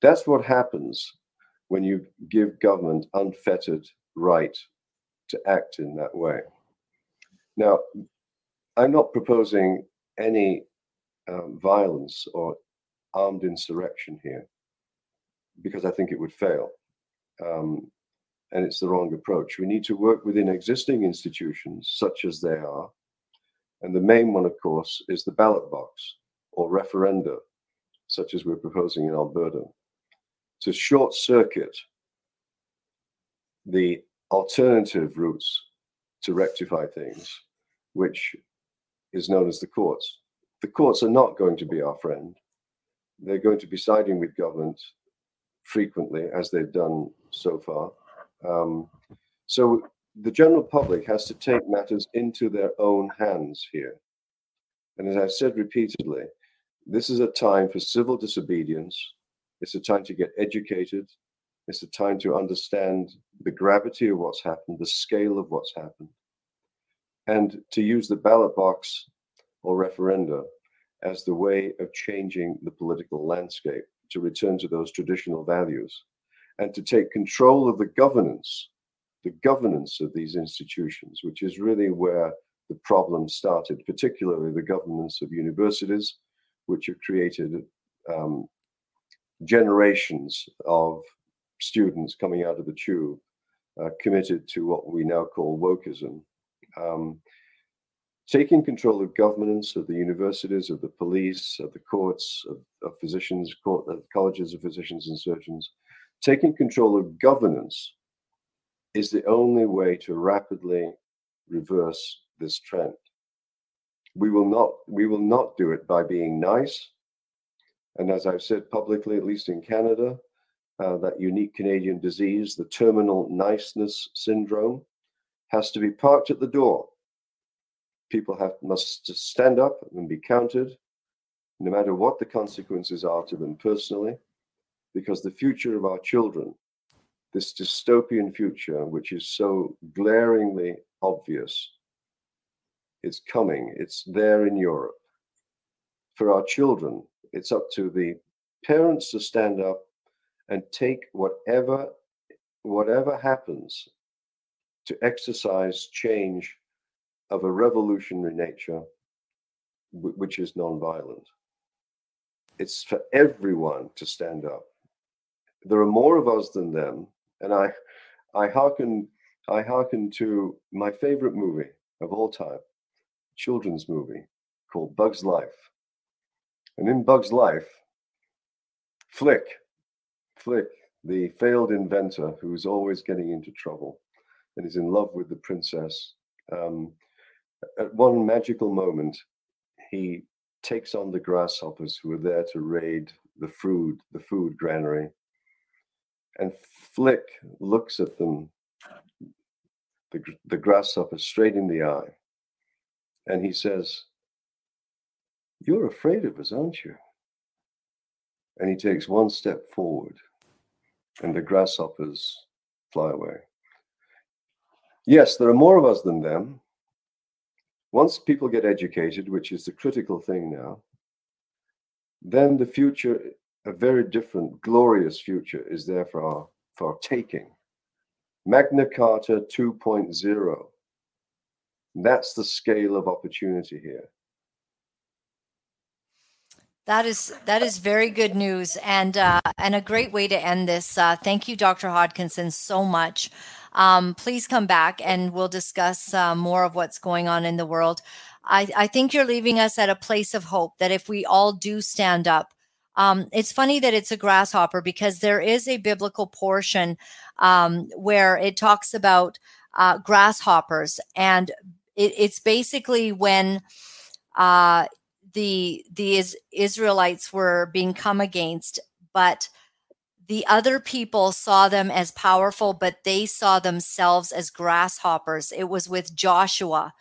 That's 0.02 0.28
what 0.28 0.46
happens 0.46 1.14
when 1.68 1.84
you 1.84 2.06
give 2.30 2.60
government 2.60 3.08
unfettered 3.14 3.86
right 4.16 4.58
to 5.30 5.40
act 5.46 5.80
in 5.80 5.96
that 5.96 6.16
way. 6.16 6.40
Now, 7.58 7.80
I'm 8.78 8.92
not 8.92 9.12
proposing 9.12 9.86
any 10.20 10.64
um, 11.28 11.60
violence 11.62 12.26
or 12.34 12.56
armed 13.14 13.44
insurrection 13.44 14.20
here 14.24 14.48
because 15.62 15.84
I 15.84 15.92
think 15.92 16.12
it 16.12 16.20
would 16.20 16.32
fail. 16.32 16.70
Um, 17.44 17.92
and 18.52 18.64
it's 18.66 18.80
the 18.80 18.88
wrong 18.88 19.14
approach. 19.14 19.58
We 19.60 19.66
need 19.66 19.84
to 19.86 19.98
work 19.98 20.24
within 20.24 20.48
existing 20.48 21.04
institutions, 21.04 21.96
such 21.98 22.24
as 22.24 22.40
they 22.40 22.56
are, 22.56 22.90
and 23.82 23.96
the 23.96 24.02
main 24.02 24.34
one, 24.34 24.46
of 24.46 24.54
course, 24.62 25.04
is 25.10 25.24
the 25.24 25.32
ballot 25.32 25.70
box 25.72 26.16
or 26.52 26.70
referenda, 26.70 27.38
such 28.08 28.34
as 28.34 28.46
we're 28.46 28.56
proposing 28.56 29.06
in 29.06 29.14
Alberta, 29.14 29.64
to 30.62 30.74
short 30.74 31.14
circuit 31.14 31.76
the 33.66 34.02
alternative 34.32 35.18
routes 35.18 35.64
to 36.24 36.34
rectify 36.34 36.86
things, 36.88 37.30
which 37.94 38.36
is 39.14 39.30
known 39.30 39.48
as 39.48 39.60
the 39.60 39.68
courts. 39.68 40.20
The 40.62 40.68
courts 40.68 41.04
are 41.04 41.10
not 41.10 41.38
going 41.38 41.58
to 41.58 41.66
be 41.66 41.82
our 41.82 41.98
friend. 42.02 42.36
They're 43.20 43.38
going 43.38 43.60
to 43.60 43.68
be 43.68 43.78
siding 43.78 44.20
with 44.20 44.36
government 44.36 44.82
frequently, 45.64 46.26
as 46.34 46.50
they've 46.50 46.72
done 46.72 47.10
so 47.32 47.60
far. 47.60 47.92
Um, 48.48 48.90
so 49.46 49.88
the 50.22 50.32
general 50.32 50.64
public 50.64 51.06
has 51.06 51.26
to 51.26 51.34
take 51.36 51.68
matters 51.70 52.08
into 52.14 52.50
their 52.50 52.72
own 52.80 53.10
hands 53.18 53.68
here. 53.72 53.96
And 54.98 55.08
as 55.08 55.18
I've 55.18 55.32
said 55.32 55.58
repeatedly, 55.58 56.24
this 56.88 57.10
is 57.10 57.20
a 57.20 57.28
time 57.28 57.70
for 57.70 57.80
civil 57.80 58.18
disobedience. 58.18 59.14
It's 59.62 59.76
a 59.76 59.80
time 59.80 60.04
to 60.06 60.14
get 60.14 60.32
educated. 60.38 61.08
It's 61.68 61.84
a 61.84 61.88
time 61.88 62.18
to 62.20 62.36
understand 62.36 63.12
the 63.44 63.52
gravity 63.52 64.08
of 64.08 64.18
what's 64.18 64.42
happened, 64.42 64.80
the 64.80 64.86
scale 64.86 65.38
of 65.38 65.52
what's 65.52 65.74
happened, 65.76 66.10
and 67.28 67.62
to 67.72 67.82
use 67.82 68.08
the 68.08 68.16
ballot 68.16 68.56
box 68.56 69.10
or 69.64 69.78
referenda 69.78 70.44
as 71.04 71.26
the 71.26 71.36
way 71.36 71.74
of 71.80 71.94
changing 71.94 72.58
the 72.64 72.72
political 72.72 73.28
landscape, 73.28 73.84
to 74.10 74.20
return 74.20 74.58
to 74.58 74.68
those 74.68 74.92
traditional 74.92 75.44
values, 75.44 76.06
and 76.58 76.74
to 76.74 76.82
take 76.82 77.12
control 77.12 77.70
of 77.70 77.78
the 77.78 77.86
governance 77.86 78.70
the 79.24 79.32
governance 79.44 80.00
of 80.02 80.14
these 80.14 80.36
institutions, 80.36 81.22
which 81.24 81.42
is 81.44 81.60
really 81.60 81.90
where 81.90 82.34
the 82.70 82.80
problem 82.84 83.28
started, 83.28 83.86
particularly 83.86 84.52
the 84.52 84.62
governance 84.62 85.22
of 85.22 85.32
universities, 85.32 86.18
which 86.66 86.88
have 86.88 87.00
created 87.02 87.64
um, 88.14 88.48
generations 89.44 90.48
of 90.66 91.02
students 91.60 92.16
coming 92.16 92.44
out 92.44 92.60
of 92.60 92.66
the 92.66 92.74
tube 92.74 93.18
uh, 93.82 93.90
committed 94.02 94.48
to 94.48 94.66
what 94.66 94.92
we 94.92 95.04
now 95.04 95.26
call 95.26 95.60
wokeism. 95.60 96.22
Um, 96.76 97.20
taking 98.28 98.64
control 98.64 99.02
of 99.02 99.16
governance 99.16 99.76
of 99.76 99.88
the 99.88 99.94
universities, 99.94 100.70
of 100.70 100.82
the 100.82 100.90
police, 100.90 101.60
of 101.60 101.72
the 101.74 101.80
courts, 101.80 102.44
of, 102.50 102.58
of 102.84 103.00
physicians, 103.00 103.56
court, 103.64 103.86
of 103.88 104.04
colleges 104.12 104.54
of 104.54 104.62
physicians 104.62 105.08
and 105.08 105.20
surgeons, 105.20 105.72
taking 106.22 106.56
control 106.56 107.00
of 107.00 107.20
governance 107.20 107.94
is 108.94 109.10
the 109.10 109.26
only 109.26 109.66
way 109.66 109.96
to 109.98 110.14
rapidly 110.14 110.92
reverse 111.50 112.22
this 112.40 112.60
trend. 112.60 112.94
We 114.16 114.32
will 114.32 114.50
not 114.50 114.72
we 114.88 115.06
will 115.06 115.22
not 115.22 115.58
do 115.58 115.72
it 115.72 115.88
by 115.88 116.04
being 116.04 116.40
nice. 116.40 116.92
And 117.98 118.12
as 118.12 118.26
I've 118.26 118.42
said 118.42 118.70
publicly, 118.70 119.18
at 119.18 119.26
least 119.26 119.50
in 119.50 119.62
Canada, 119.62 120.18
uh, 120.80 120.98
that 120.98 121.20
unique 121.20 121.56
Canadian 121.56 122.00
disease, 122.00 122.56
the 122.56 122.66
terminal 122.66 123.28
niceness 123.30 124.10
syndrome, 124.14 124.82
has 125.48 125.72
to 125.72 125.80
be 125.80 125.92
parked 125.92 126.30
at 126.30 126.40
the 126.40 126.48
door. 126.48 126.88
People 128.10 128.38
have 128.38 128.54
must 128.62 129.08
stand 129.16 129.60
up 129.60 129.80
and 129.96 130.08
be 130.08 130.18
counted 130.18 130.78
no 131.60 131.72
matter 131.72 131.96
what 131.96 132.20
the 132.20 132.26
consequences 132.26 133.04
are 133.04 133.26
to 133.26 133.36
them 133.36 133.56
personally, 133.56 134.16
because 134.94 135.22
the 135.22 135.32
future 135.32 135.76
of 135.76 135.86
our 135.86 136.00
children, 136.00 136.54
this 137.38 137.54
dystopian 137.54 138.36
future, 138.36 138.84
which 138.84 139.12
is 139.12 139.28
so 139.28 139.78
glaringly 139.94 140.76
obvious, 141.04 141.70
it's 143.04 143.22
coming, 143.32 143.76
it's 143.78 144.04
there 144.08 144.48
in 144.48 144.58
Europe. 144.58 144.96
For 146.16 146.34
our 146.34 146.44
children, 146.46 147.04
it's 147.34 147.52
up 147.52 147.70
to 147.76 147.92
the 147.92 148.16
parents 148.66 149.12
to 149.12 149.20
stand 149.20 149.62
up 149.62 149.82
and 150.50 150.64
take 150.72 151.06
whatever 151.12 151.90
whatever 152.64 153.16
happens 153.16 153.88
to 154.88 154.98
exercise 155.04 155.90
change 155.92 156.56
of 157.30 157.44
a 157.44 157.52
revolutionary 157.52 158.34
nature 158.34 158.82
which 159.92 160.40
is 160.40 160.54
nonviolent. 160.54 161.28
It's 162.58 162.84
for 162.84 163.00
everyone 163.14 163.92
to 163.96 164.06
stand 164.08 164.44
up. 164.44 164.64
There 165.64 165.80
are 165.80 165.96
more 166.02 166.18
of 166.18 166.28
us 166.28 166.50
than 166.50 166.74
them, 166.74 167.08
and 167.42 167.54
I, 167.54 167.70
I 168.34 168.48
hearken, 168.48 169.08
I 169.50 169.62
hearken 169.62 170.12
to 170.18 170.56
my 170.72 170.92
favorite 170.92 171.36
movie 171.36 171.70
of 172.02 172.12
all 172.12 172.30
time, 172.30 172.60
children's 173.36 173.88
movie 173.90 174.26
called 174.72 174.96
Bug's 174.96 175.24
Life. 175.24 175.70
And 176.78 176.88
in 176.88 177.04
Bug's 177.04 177.32
Life, 177.32 177.68
Flick, 179.10 179.44
Flick, 180.36 180.68
the 181.04 181.30
failed 181.40 181.72
inventor 181.72 182.34
who's 182.42 182.66
always 182.66 183.02
getting 183.02 183.32
into 183.32 183.52
trouble 183.52 184.00
and 184.58 184.66
is 184.66 184.76
in 184.76 184.92
love 184.92 185.10
with 185.14 185.30
the 185.30 185.36
princess, 185.38 186.14
um, 186.52 186.92
at 187.80 187.94
one 187.96 188.26
magical 188.26 188.74
moment, 188.74 189.18
he 189.90 190.24
takes 190.64 190.96
on 190.96 191.12
the 191.12 191.20
grasshoppers 191.20 192.00
who 192.02 192.12
are 192.12 192.18
there 192.18 192.46
to 192.52 192.60
raid 192.60 193.12
the 193.40 193.48
food, 193.48 194.00
the 194.12 194.20
food 194.20 194.58
granary. 194.58 195.10
And 196.38 196.54
Flick 196.94 197.24
looks 197.60 198.00
at 198.00 198.18
them, 198.18 198.50
the, 200.12 200.22
the 200.46 200.58
grasshopper, 200.58 201.18
straight 201.18 201.56
in 201.56 201.68
the 201.68 201.84
eye. 201.84 202.10
And 203.28 203.44
he 203.44 203.52
says, 203.52 204.04
You're 205.60 205.88
afraid 205.88 206.26
of 206.26 206.40
us, 206.40 206.52
aren't 206.52 206.84
you? 206.84 206.96
And 208.60 208.70
he 208.70 208.76
takes 208.76 209.08
one 209.08 209.30
step 209.30 209.70
forward, 209.70 210.18
and 211.22 211.36
the 211.36 211.42
grasshoppers 211.42 212.46
fly 212.92 213.12
away. 213.12 213.38
Yes, 215.06 215.38
there 215.38 215.50
are 215.50 215.54
more 215.54 215.78
of 215.78 215.86
us 215.86 216.02
than 216.02 216.22
them, 216.22 216.60
once 217.92 218.20
people 218.20 218.48
get 218.48 218.66
educated, 218.66 219.30
which 219.30 219.52
is 219.52 219.66
the 219.66 219.72
critical 219.72 220.20
thing 220.20 220.52
now, 220.52 220.80
then 222.22 222.58
the 222.58 222.66
future, 222.66 223.22
a 223.68 223.74
very 223.74 224.04
different, 224.04 224.62
glorious 224.62 225.20
future, 225.20 225.66
is 225.70 225.86
there 225.86 226.06
for 226.06 226.24
our, 226.24 226.48
for 226.76 226.94
our 226.94 226.98
taking. 227.02 227.50
Magna 228.46 228.86
Carta 228.86 229.44
2.0. 229.56 230.66
That's 231.96 232.34
the 232.34 232.44
scale 232.44 232.96
of 232.96 233.08
opportunity 233.08 233.80
here. 233.80 234.10
That 236.86 237.06
is 237.06 237.34
that 237.44 237.62
is 237.62 237.80
very 237.80 238.10
good 238.10 238.34
news 238.34 238.78
and 238.78 239.18
uh, 239.18 239.42
and 239.58 239.76
a 239.76 239.82
great 239.82 240.14
way 240.14 240.30
to 240.30 240.40
end 240.40 240.70
this. 240.70 240.98
Uh, 240.98 241.18
thank 241.18 241.50
you, 241.50 241.58
Dr. 241.58 241.90
Hodkinson, 241.90 242.54
so 242.54 242.86
much. 242.86 243.30
Um, 243.74 244.16
please 244.16 244.48
come 244.48 244.68
back 244.68 245.02
and 245.04 245.34
we'll 245.34 245.50
discuss 245.50 246.14
uh, 246.14 246.34
more 246.34 246.64
of 246.64 246.76
what's 246.76 246.98
going 246.98 247.28
on 247.28 247.44
in 247.44 247.58
the 247.58 247.66
world. 247.66 248.02
I, 248.46 248.70
I, 248.76 248.88
think 248.88 249.14
you're 249.14 249.26
leaving 249.26 249.60
us 249.60 249.78
at 249.78 249.90
a 249.90 249.96
place 249.96 250.34
of 250.34 250.46
hope 250.46 250.78
that 250.78 250.90
if 250.90 251.10
we 251.10 251.26
all 251.26 251.52
do 251.52 251.82
stand 251.82 252.28
up, 252.28 252.54
um, 252.98 253.28
it's 253.32 253.52
funny 253.52 253.80
that 253.80 253.94
it's 253.94 254.12
a 254.12 254.18
grasshopper 254.18 254.82
because 254.82 255.20
there 255.20 255.40
is 255.40 255.68
a 255.68 255.78
biblical 255.78 256.28
portion 256.28 256.98
um, 257.40 257.88
where 257.96 258.36
it 258.38 258.58
talks 258.58 258.94
about 258.94 259.38
uh, 259.76 260.00
grasshoppers, 260.00 261.00
and 261.16 261.52
it, 261.96 262.14
it's 262.18 262.40
basically 262.40 263.12
when 263.12 263.62
uh, 264.36 264.88
the 265.34 265.86
the 265.94 266.24
Israelites 266.52 267.32
were 267.32 267.70
being 267.72 267.94
come 267.94 268.20
against, 268.20 268.80
but 269.14 269.48
the 270.28 270.46
other 270.48 270.80
people 270.80 271.32
saw 271.32 271.70
them 271.70 271.90
as 271.90 272.12
powerful, 272.12 272.74
but 272.74 273.04
they 273.06 273.26
saw 273.26 273.60
themselves 273.60 274.32
as 274.32 274.50
grasshoppers. 274.50 275.54
It 275.54 275.66
was 275.66 275.88
with 275.88 276.14
Joshua. 276.14 276.94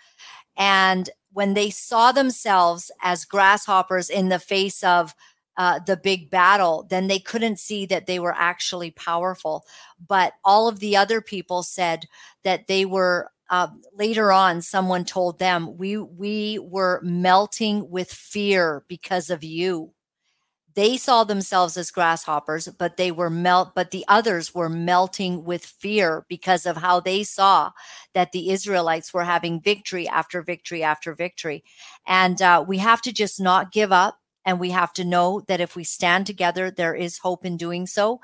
And 0.56 1.10
when 1.32 1.54
they 1.54 1.70
saw 1.70 2.12
themselves 2.12 2.90
as 3.02 3.24
grasshoppers 3.24 4.08
in 4.08 4.28
the 4.28 4.38
face 4.38 4.84
of 4.84 5.14
uh, 5.56 5.80
the 5.86 5.96
big 5.96 6.30
battle, 6.30 6.86
then 6.90 7.06
they 7.06 7.18
couldn't 7.18 7.58
see 7.58 7.86
that 7.86 8.06
they 8.06 8.18
were 8.18 8.34
actually 8.36 8.90
powerful. 8.90 9.64
But 10.06 10.34
all 10.44 10.68
of 10.68 10.80
the 10.80 10.96
other 10.96 11.20
people 11.20 11.62
said 11.62 12.06
that 12.44 12.66
they 12.66 12.84
were. 12.84 13.30
Uh, 13.48 13.68
later 13.94 14.32
on, 14.32 14.60
someone 14.60 15.04
told 15.04 15.38
them, 15.38 15.76
"We 15.78 15.96
we 15.98 16.58
were 16.58 17.00
melting 17.04 17.88
with 17.88 18.10
fear 18.10 18.84
because 18.88 19.30
of 19.30 19.44
you." 19.44 19.92
they 20.74 20.96
saw 20.96 21.24
themselves 21.24 21.76
as 21.76 21.90
grasshoppers 21.90 22.68
but 22.78 22.96
they 22.96 23.10
were 23.10 23.30
melt 23.30 23.74
but 23.74 23.90
the 23.90 24.04
others 24.08 24.54
were 24.54 24.68
melting 24.68 25.42
with 25.44 25.64
fear 25.64 26.24
because 26.28 26.66
of 26.66 26.76
how 26.76 27.00
they 27.00 27.22
saw 27.24 27.70
that 28.14 28.32
the 28.32 28.50
israelites 28.50 29.12
were 29.12 29.24
having 29.24 29.60
victory 29.60 30.06
after 30.06 30.42
victory 30.42 30.82
after 30.82 31.14
victory 31.14 31.64
and 32.06 32.40
uh, 32.42 32.64
we 32.66 32.78
have 32.78 33.02
to 33.02 33.12
just 33.12 33.40
not 33.40 33.72
give 33.72 33.90
up 33.90 34.18
and 34.46 34.58
we 34.58 34.70
have 34.70 34.94
to 34.94 35.04
know 35.04 35.42
that 35.48 35.60
if 35.60 35.76
we 35.76 35.84
stand 35.84 36.26
together 36.26 36.70
there 36.70 36.94
is 36.94 37.18
hope 37.18 37.44
in 37.44 37.58
doing 37.58 37.86
so 37.86 38.20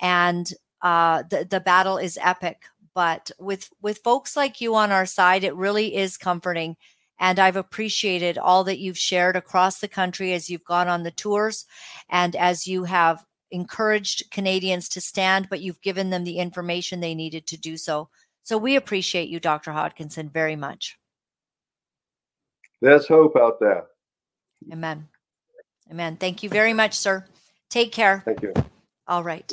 and 0.00 0.52
uh, 0.80 1.22
the, 1.30 1.46
the 1.48 1.60
battle 1.60 1.98
is 1.98 2.18
epic 2.22 2.62
but 2.94 3.30
with 3.38 3.68
with 3.82 3.98
folks 3.98 4.36
like 4.36 4.60
you 4.60 4.74
on 4.74 4.90
our 4.90 5.06
side 5.06 5.44
it 5.44 5.54
really 5.54 5.94
is 5.94 6.16
comforting 6.16 6.76
and 7.18 7.38
I've 7.38 7.56
appreciated 7.56 8.38
all 8.38 8.64
that 8.64 8.78
you've 8.78 8.98
shared 8.98 9.36
across 9.36 9.78
the 9.78 9.88
country 9.88 10.32
as 10.32 10.50
you've 10.50 10.64
gone 10.64 10.88
on 10.88 11.04
the 11.04 11.10
tours 11.10 11.64
and 12.08 12.34
as 12.34 12.66
you 12.66 12.84
have 12.84 13.24
encouraged 13.50 14.30
Canadians 14.30 14.88
to 14.90 15.00
stand, 15.00 15.48
but 15.48 15.60
you've 15.60 15.80
given 15.80 16.10
them 16.10 16.24
the 16.24 16.38
information 16.38 17.00
they 17.00 17.14
needed 17.14 17.46
to 17.46 17.56
do 17.56 17.76
so. 17.76 18.08
So 18.42 18.58
we 18.58 18.76
appreciate 18.76 19.28
you, 19.28 19.40
Dr. 19.40 19.70
Hodkinson, 19.70 20.30
very 20.30 20.56
much. 20.56 20.98
There's 22.82 23.06
hope 23.06 23.36
out 23.36 23.60
there. 23.60 23.86
Amen. 24.70 25.08
Amen. 25.90 26.16
Thank 26.16 26.42
you 26.42 26.48
very 26.48 26.72
much, 26.72 26.94
sir. 26.94 27.24
Take 27.70 27.92
care. 27.92 28.22
Thank 28.24 28.42
you. 28.42 28.52
All 29.06 29.22
right. 29.22 29.52